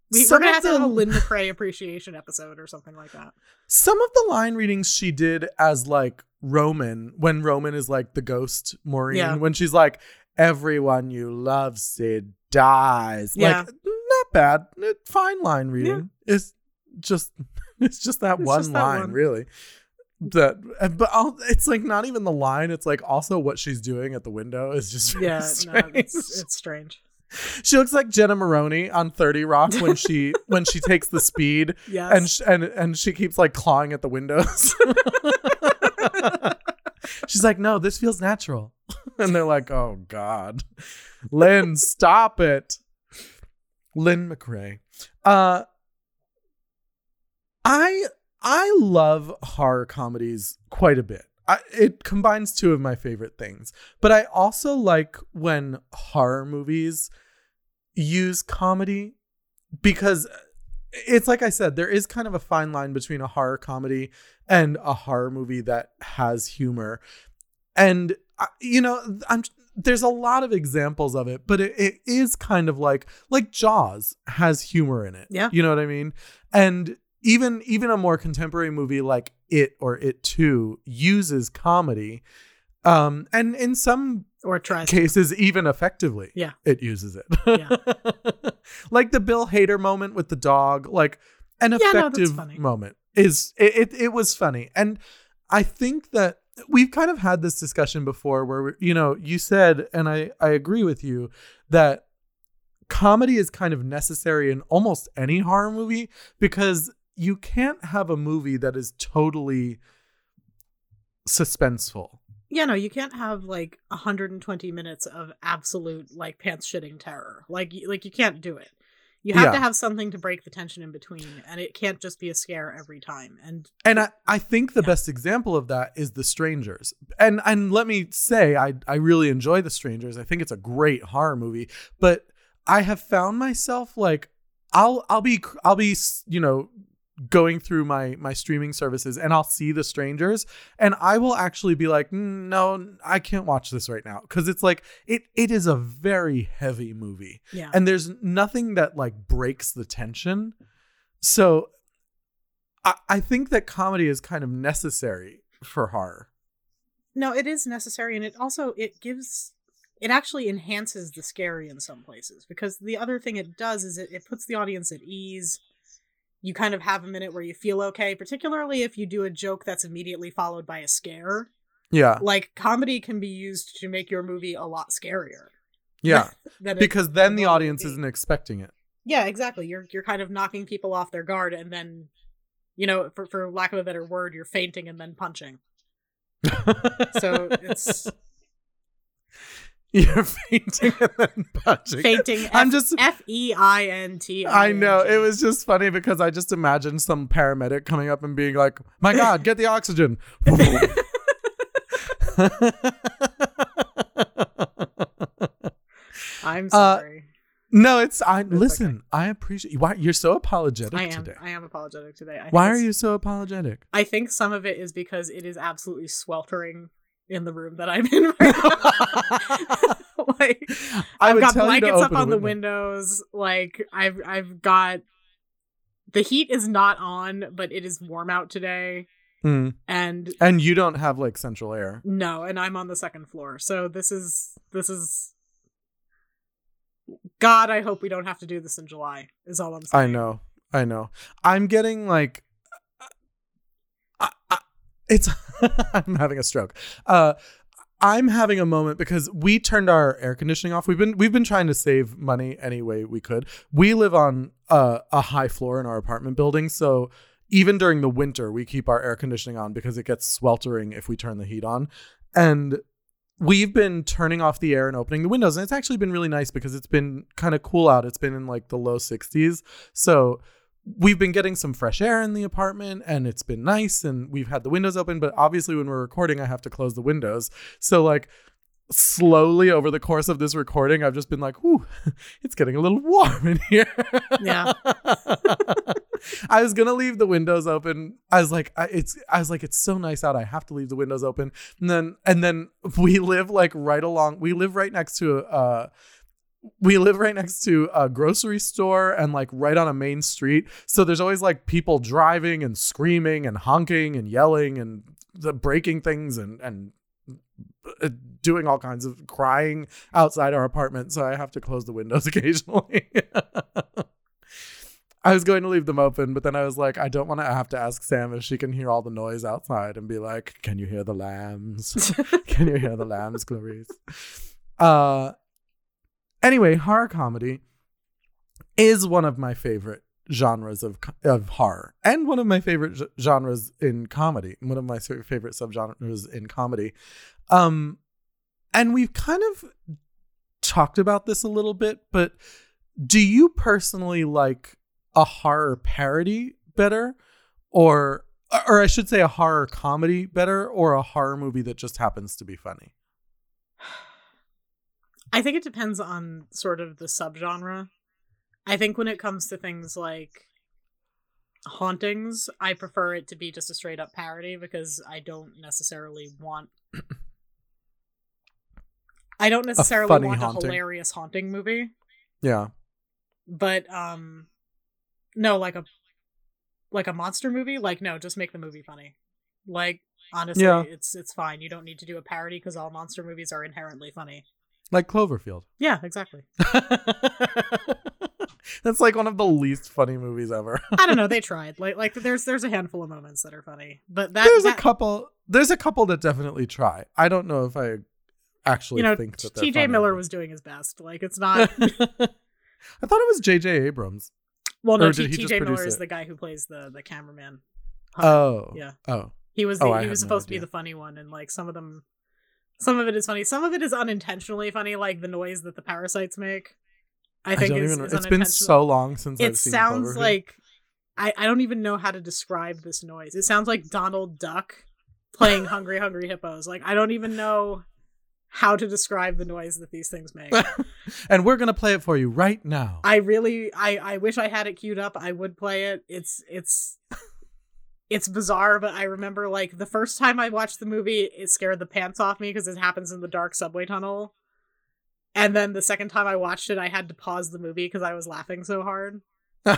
[0.10, 3.12] we, we're gonna of have to have a Lynn McRae appreciation episode or something like
[3.12, 3.34] that.
[3.68, 8.22] Some of the line readings she did as like Roman, when Roman is like the
[8.22, 9.36] ghost Maureen, Yeah.
[9.36, 10.00] when she's like,
[10.38, 13.66] "Everyone you love, Sid dies." Yeah.
[13.66, 14.66] Like, not bad.
[15.06, 16.10] Fine line reading.
[16.26, 16.54] It's
[17.02, 17.34] just,
[17.82, 19.12] it's just that It's one just that line, one.
[19.12, 19.46] really.
[20.20, 20.56] That,
[20.98, 22.72] but I'll, it's like not even the line.
[22.72, 26.56] It's like also what she's doing at the window is just Yeah, no, it's, it's
[26.56, 27.04] strange.
[27.62, 31.76] She looks like Jenna Maroney on Thirty Rock when she when she takes the speed
[31.88, 32.12] Yes.
[32.14, 34.74] and sh- and and she keeps like clawing at the windows.
[37.28, 38.74] She's like, "No, this feels natural,"
[39.18, 40.64] and they're like, "Oh God,
[41.32, 42.78] Lynn, stop it."
[43.96, 44.80] Lynn McRae.
[45.26, 45.64] Uh,
[47.66, 48.06] I
[48.50, 51.24] I love horror comedies quite a bit.
[51.50, 57.10] I, it combines two of my favorite things, but I also like when horror movies
[57.96, 59.16] use comedy
[59.82, 60.28] because
[60.94, 64.12] it's like I said, there is kind of a fine line between a horror comedy
[64.48, 67.02] and a horror movie that has humor.
[67.76, 69.44] And I- you know, I'm
[69.76, 73.52] there's a lot of examples of it, but it, it is kind of like like
[73.52, 75.28] Jaws has humor in it.
[75.30, 75.50] Yeah.
[75.52, 76.14] You know what I mean?
[76.54, 82.24] And even even a more contemporary movie like It or It Too uses comedy.
[82.84, 84.88] Um and in some or tries.
[84.90, 84.96] to.
[84.96, 86.52] cases even effectively Yeah.
[86.64, 87.70] it uses it Yeah.
[88.92, 91.18] like the bill hader moment with the dog like
[91.60, 95.00] an Yeah, effective moment is it, it it was funny and
[95.50, 99.88] i think that we've kind of had this discussion before where you know you said
[99.92, 101.30] and i i agree with you
[101.70, 102.06] that
[102.90, 106.10] comedy is kind of necessary in almost any horror movie
[106.40, 109.80] because you can't have a movie that is totally
[111.28, 117.44] suspenseful Yeah, no, you can't have like 120 minutes of absolute like pants shitting terror.
[117.50, 118.70] Like, like you can't do it.
[119.24, 119.52] You have Yeah.
[119.54, 122.36] to have something to break the tension in between, and it can't just be a
[122.36, 123.38] scare every time.
[123.44, 124.88] And And I, I think the Yeah.
[124.88, 126.94] best example of that is The Strangers.
[127.20, 130.18] And and let me say I I really enjoy The Strangers.
[130.18, 131.68] I think it's a great horror movie,
[132.00, 132.28] but
[132.68, 134.30] I have found myself like
[134.72, 135.94] I'll I'll be I'll be
[136.28, 136.70] you know
[137.30, 140.46] going through my my streaming services and I'll see The Strangers
[140.78, 144.22] and I will actually be like "Mm, no I can't watch this right now.
[144.30, 147.42] Cuz it's like it it is a very heavy movie.
[147.52, 150.54] Yeah, and there's nothing that like breaks the tension.
[151.22, 151.70] So
[152.86, 156.30] I, I think that comedy is kind of necessary for horror.
[157.16, 159.54] No, it is necessary, and it also it gives
[160.00, 163.98] it actually enhances the scary in some places because the other thing it does is
[163.98, 165.60] it, it puts the audience at ease.
[166.42, 169.30] You kind of have a minute where you feel okay, particularly if you do a
[169.30, 171.50] joke that's immediately followed by a scare.
[171.92, 175.48] yeah Like comedy can be used to make your movie a lot scarier.
[176.02, 176.30] yeah
[176.80, 177.90] because then the audience be.
[177.90, 178.72] isn't expecting it
[179.06, 179.68] Yeah, exactly.
[179.68, 182.10] You're you're kind of knocking people off their guard, and then,
[182.76, 185.60] you know, for for lack of a better word, you're fainting and then punching.
[187.20, 188.08] So it's
[190.02, 192.48] you're fainting and then punching fainting.
[192.54, 194.46] i'm just F E I N T.
[194.48, 198.36] I know it was just funny because I just imagined some paramedic coming up and
[198.36, 200.18] being like, "My God, get the oxygen!"
[206.44, 207.24] I'm Uh, sorry.
[207.72, 208.42] no, it's I.
[208.42, 211.24] It's listen, I appreciate why you're so apologetic I am.
[211.24, 211.34] today.
[211.42, 212.40] I am apologetic today.
[212.40, 213.86] I Why are you so apologetic?
[213.94, 216.90] I think some of it is because it is absolutely sweltering
[217.30, 220.26] in the room that I'm in right now.
[220.40, 220.66] like
[221.20, 222.92] I I've got blankets up on the window.
[222.92, 223.24] windows.
[223.34, 225.02] Like I've I've got
[226.14, 229.08] the heat is not on, but it is warm out today.
[229.44, 229.76] Mm.
[229.88, 232.02] And And you don't have like central air.
[232.04, 233.60] no, and I'm on the second floor.
[233.60, 235.34] So this is this is
[237.40, 239.30] God, I hope we don't have to do this in July.
[239.46, 240.04] Is all I'm saying.
[240.04, 240.40] I know.
[240.74, 241.10] I know.
[241.44, 242.44] I'm getting like
[244.20, 244.58] I, I,
[245.10, 245.30] it's
[245.94, 246.76] I'm having a stroke.
[247.06, 247.34] Uh
[248.00, 250.88] I'm having a moment because we turned our air conditioning off.
[250.88, 253.48] We've been we've been trying to save money any way we could.
[253.72, 257.10] We live on a, a high floor in our apartment building, so
[257.50, 261.08] even during the winter, we keep our air conditioning on because it gets sweltering if
[261.10, 261.88] we turn the heat on.
[262.36, 262.80] And
[263.40, 266.28] we've been turning off the air and opening the windows, and it's actually been really
[266.28, 268.06] nice because it's been kind of cool out.
[268.06, 270.40] It's been in like the low 60s, so
[270.96, 274.48] we've been getting some fresh air in the apartment and it's been nice and we've
[274.48, 277.50] had the windows open but obviously when we're recording i have to close the windows.
[277.80, 278.30] So like
[278.90, 281.86] slowly over the course of this recording i've just been like whoo
[282.42, 283.92] it's getting a little warm in here.
[284.42, 284.72] Yeah.
[286.50, 288.18] i was gonna leave the windows open.
[288.32, 290.74] I was like I, it's i was like it's so nice out i have to
[290.74, 291.52] leave the windows open.
[291.82, 295.88] And then and then we live like right along we live right next to uh
[296.80, 300.68] we live right next to a grocery store and like right on a main street.
[300.86, 305.04] So there's always like people driving and screaming and honking and yelling and
[305.34, 306.92] the breaking things and and
[308.02, 308.10] uh,
[308.42, 311.14] doing all kinds of crying outside our apartment.
[311.14, 313.08] So I have to close the windows occasionally.
[315.24, 317.42] I was going to leave them open, but then I was like, I don't want
[317.42, 320.20] to have to ask Sam if she can hear all the noise outside and be
[320.20, 322.14] like, "Can you hear the lambs?
[322.48, 323.90] can you hear the lambs, Clarice?"
[324.80, 325.34] Uh,
[326.42, 327.62] anyway, horror comedy
[328.76, 333.72] is one of my favorite genres of of horror and one of my favorite genres
[333.80, 334.56] in comedy.
[334.62, 336.94] One of my favorite subgenres in comedy.
[337.50, 337.98] Um
[338.74, 339.64] and we've kind of
[340.62, 342.34] talked about this a little bit, but
[343.04, 344.76] do you personally like
[345.16, 347.16] a horror parody better
[347.72, 348.26] or
[348.68, 352.36] or I should say a horror comedy better or a horror movie that just happens
[352.38, 352.94] to be funny?
[355.34, 357.90] I think it depends on sort of the subgenre.
[358.66, 360.48] I think when it comes to things like
[361.66, 366.30] hauntings, I prefer it to be just a straight up parody because I don't necessarily
[366.40, 366.70] want
[369.40, 370.64] I don't necessarily funny want haunting.
[370.70, 371.92] a hilarious haunting movie,
[372.42, 372.68] Yeah.
[373.48, 374.48] but um
[375.36, 375.86] no, like a
[376.92, 379.16] like a monster movie, like no, just make the movie funny.
[379.68, 380.02] Like
[380.34, 380.82] honestly, Yeah.
[380.88, 381.62] it's it's fine.
[381.62, 384.44] You don't need to do a parody because all monster movies are inherently funny.
[384.92, 385.64] Like Cloverfield.
[385.80, 386.42] Yeah, exactly.
[388.84, 390.80] That's like one of the least funny movies ever.
[390.98, 391.28] I don't know.
[391.28, 391.80] They tried.
[391.80, 394.78] Like like there's there's a handful of moments that are funny, but that there's that-
[394.78, 395.30] a couple.
[395.48, 397.06] There's a couple that definitely try.
[397.16, 397.98] I don't know if I
[398.66, 399.88] actually you know think that T.J.
[399.88, 401.00] Miller was doing his best.
[401.00, 401.60] Like it's not.
[401.80, 403.70] I thought it was J.J.
[403.88, 404.32] Abrams.
[404.84, 405.08] Well, no.
[405.08, 405.62] Or did T- he just T.J.
[405.62, 406.00] Miller is it?
[406.00, 407.60] the guy who plays the the cameraman.
[408.18, 408.74] Oh.
[408.76, 408.92] Yeah.
[409.08, 409.32] Oh.
[409.54, 411.32] He was Oh, the, I he was no supposed to be the funny one, and
[411.32, 412.04] like some of them,
[412.80, 413.44] some of it is funny.
[413.44, 416.76] Some of it is unintentionally funny, like the noise that the parasites make.
[417.46, 418.06] I think don't is, even.
[418.06, 419.72] is It's been so long since It I've seen.
[419.72, 420.18] sounds Cloverfield.
[420.18, 420.56] like
[421.18, 423.36] I I don't even know how to describe this noise.
[423.36, 424.84] It sounds like Donald Duck
[425.34, 426.68] playing Hungry Hungry Hippos.
[426.68, 427.84] Like I don't even know
[428.50, 430.54] how to describe the noise that these things make.
[431.30, 433.00] and we're gonna play it for you right now.
[433.04, 435.18] I really I I wish I had it queued up.
[435.20, 436.04] I would play it.
[436.08, 436.98] It's it's
[438.10, 441.80] it's bizarre, but I remember like the first time I watched the movie, it scared
[441.80, 444.34] the pants off me because it happens in the dark subway tunnel.
[445.36, 448.02] And then the second time I watched it, I had to pause the movie because
[448.02, 449.22] I was laughing so hard.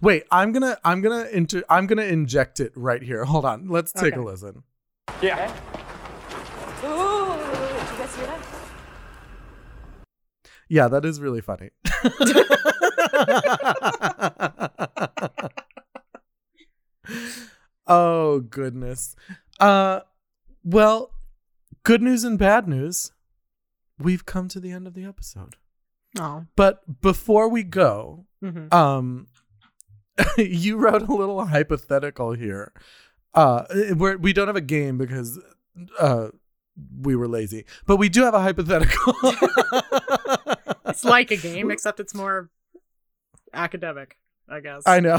[0.00, 0.78] Wait, I'm gonna.
[0.84, 1.28] I'm gonna.
[1.30, 3.24] Inter- I'm gonna inject it right here.
[3.24, 3.68] Hold on.
[3.68, 4.62] Let's take a listen.
[5.22, 5.54] Yeah.
[6.82, 8.40] Oh, did you guys hear that?
[10.68, 11.70] Yeah, that is really funny.
[17.86, 19.16] oh goodness.
[19.60, 20.00] Uh
[20.64, 21.12] well,
[21.82, 23.12] good news and bad news.
[23.98, 25.56] We've come to the end of the episode.
[26.18, 26.46] Oh.
[26.56, 29.28] But before we go, hmm um
[30.38, 32.72] you wrote a little hypothetical here.
[33.34, 33.64] Uh
[33.94, 35.38] we're, we don't have a game because
[35.98, 36.28] uh
[37.00, 39.14] we were lazy, but we do have a hypothetical.
[40.88, 42.48] It's like a game, except it's more
[43.52, 44.16] academic,
[44.48, 44.82] I guess.
[44.86, 45.18] I know.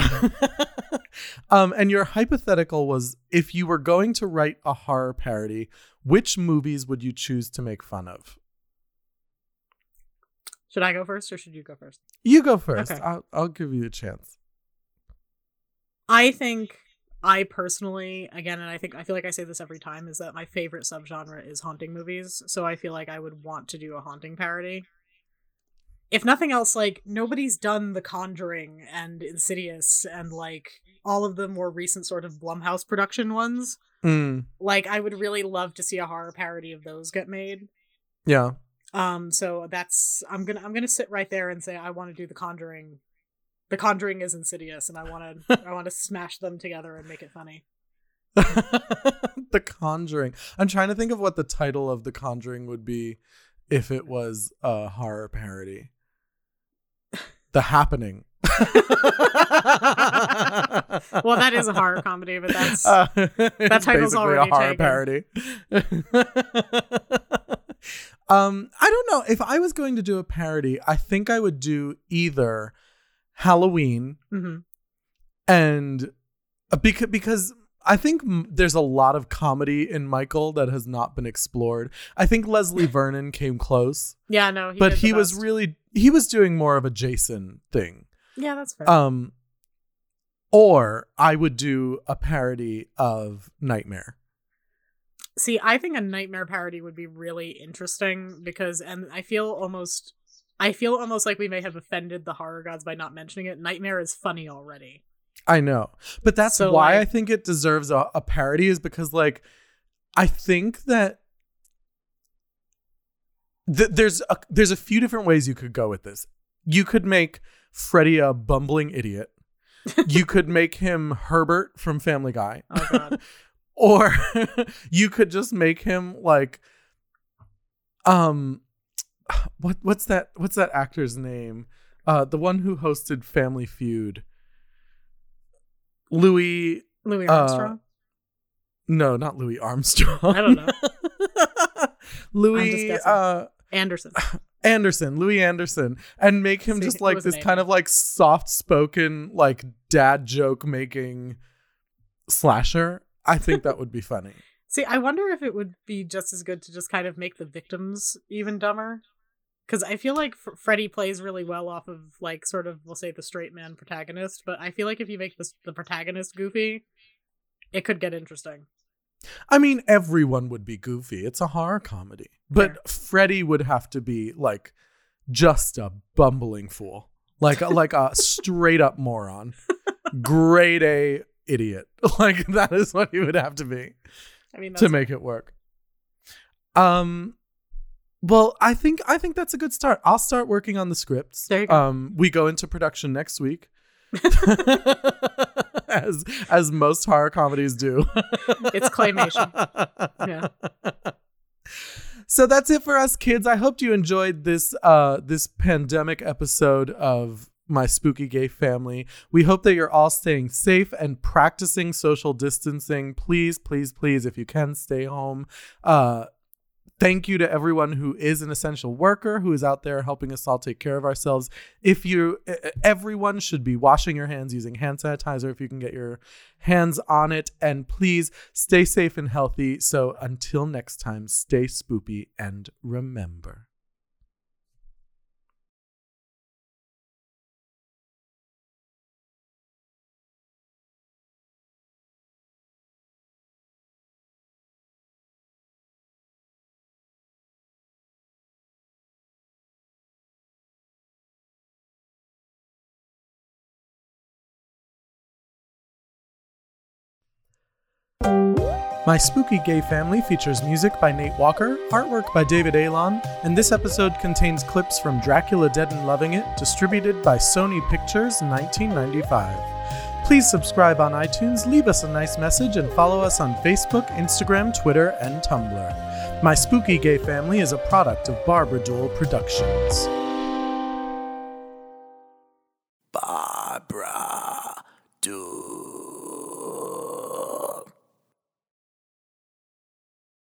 [1.49, 5.69] um, and your hypothetical was if you were going to write a horror parody,
[6.03, 8.37] which movies would you choose to make fun of?
[10.69, 12.01] Should I go first or should you go first?
[12.23, 12.91] You go first.
[12.91, 13.01] Okay.
[13.01, 14.37] I'll, I'll give you a chance.
[16.09, 16.77] I think
[17.23, 20.19] I personally, again, and I think I feel like I say this every time, is
[20.19, 22.43] that my favorite subgenre is haunting movies.
[22.47, 24.85] So I feel like I would want to do a haunting parody.
[26.09, 30.69] If nothing else, like nobody's done The Conjuring and Insidious and like
[31.03, 33.77] all of the more recent sort of Blumhouse production ones.
[34.03, 37.67] Mm, Like I would really love to see a horror parody of those get made.
[38.25, 38.51] yeah.
[38.93, 42.15] Um, so that's I'm gonna I'm gonna sit right there and say I want to
[42.15, 42.99] do the Conjuring.
[43.69, 47.05] The Conjuring is insidious, and I want to I want to smash them together and
[47.07, 47.65] make it funny.
[48.35, 50.33] the Conjuring.
[50.57, 53.17] I'm trying to think of what the title of The Conjuring would be
[53.69, 55.89] if it was a horror parody.
[57.57, 58.23] The Happening.
[61.23, 64.77] Well, that is a horror comedy, but that's Uh, it's title's already a horror taken.
[64.77, 65.23] parody.
[68.29, 70.79] um, I don't know if I was going to do a parody.
[70.87, 72.73] I think I would do either
[73.33, 74.63] Halloween Mhm.
[75.47, 76.11] and
[76.81, 77.53] because because
[77.87, 81.91] I think m- there's a lot of comedy in Michael that has not been explored.
[82.15, 86.27] I think Leslie Vernon came close, yeah, no, he but he was really he was
[86.27, 88.05] doing more of a Jason thing.
[88.35, 88.89] yeah, that's fair.
[88.89, 89.31] Um,
[90.51, 94.15] or I would do a parody of Nightmare.
[95.37, 100.13] See, I think a nightmare parody would be really interesting because, and I feel almost,
[100.59, 103.59] I feel almost like we may have offended the horror gods by not mentioning it.
[103.59, 105.03] Nightmare is funny already.
[105.45, 105.91] I know,
[106.23, 109.41] but that's So, why I think it deserves a, a parody is because like
[110.15, 111.19] I think that
[113.73, 116.27] th- there's a, there's a few different ways you could go with this.
[116.65, 117.39] You could make
[117.71, 119.29] Freddy a bumbling idiot.
[120.07, 122.63] you could make him Herbert from Family Guy.
[122.69, 123.19] Oh god,
[123.75, 124.13] or
[124.91, 126.59] you could just make him like
[128.05, 128.61] um
[129.59, 131.65] what what's that what's that actor's name
[132.05, 134.23] uh the one who hosted family feud
[136.11, 137.79] louis Louis Uh, Armstrong.
[138.87, 140.67] no not louis armstrong I don't know.
[142.33, 144.11] louie uh Anderson.
[144.63, 149.29] anderson louie anderson and make him See, just like this kind of like soft spoken
[149.33, 151.35] like dad joke making
[152.29, 154.33] slasher i think that would be funny
[154.69, 157.37] See, I wonder if it would be just as good to just kind of make
[157.37, 159.01] the victims even dumber.
[159.67, 162.95] Because I feel like F- Freddy plays really well off of, like, sort of, we'll
[162.95, 164.43] say, the straight man protagonist.
[164.45, 166.85] But I feel like if you make this, the protagonist goofy,
[167.73, 168.67] it could get interesting.
[169.49, 171.25] I mean, everyone would be goofy.
[171.25, 172.29] It's a horror comedy.
[172.49, 174.73] But Freddy would have to be like
[175.29, 177.09] just a bumbling fool.
[177.39, 179.53] Like like a straight up moron.
[180.21, 181.87] Grade A idiot.
[182.19, 183.93] Like that is what he would have to be
[184.55, 185.53] I mean, to make it work.
[186.75, 187.33] Um
[188.21, 190.01] well, I think I think that's a good start.
[190.03, 191.47] I'll start working on the scripts.
[191.47, 191.75] There you go.
[191.75, 193.69] Um we go into production next week.
[195.87, 198.05] as as most horror comedies do.
[198.73, 199.51] It's claymation.
[200.27, 200.47] Yeah.
[202.27, 203.47] So that's it for us kids.
[203.47, 209.05] I hope you enjoyed this uh this pandemic episode of my spooky gay family.
[209.31, 213.13] We hope that you're all staying safe and practicing social distancing.
[213.13, 215.47] Please, please, please if you can stay home.
[215.83, 216.25] Uh
[216.99, 220.47] Thank you to everyone who is an essential worker who is out there helping us
[220.47, 221.47] all take care of ourselves.
[221.83, 222.39] If you,
[222.83, 226.19] everyone should be washing your hands using hand sanitizer if you can get your
[226.57, 227.51] hands on it.
[227.61, 229.79] And please stay safe and healthy.
[229.79, 233.66] So until next time, stay spoopy and remember.
[259.07, 263.71] My Spooky Gay Family features music by Nate Walker, artwork by David Alon, and this
[263.71, 269.57] episode contains clips from Dracula Dead and Loving It, distributed by Sony Pictures 1995.
[270.25, 274.77] Please subscribe on iTunes, leave us a nice message, and follow us on Facebook, Instagram,
[274.77, 276.43] Twitter, and Tumblr.
[276.43, 280.26] My Spooky Gay Family is a product of Barbara Duel Productions.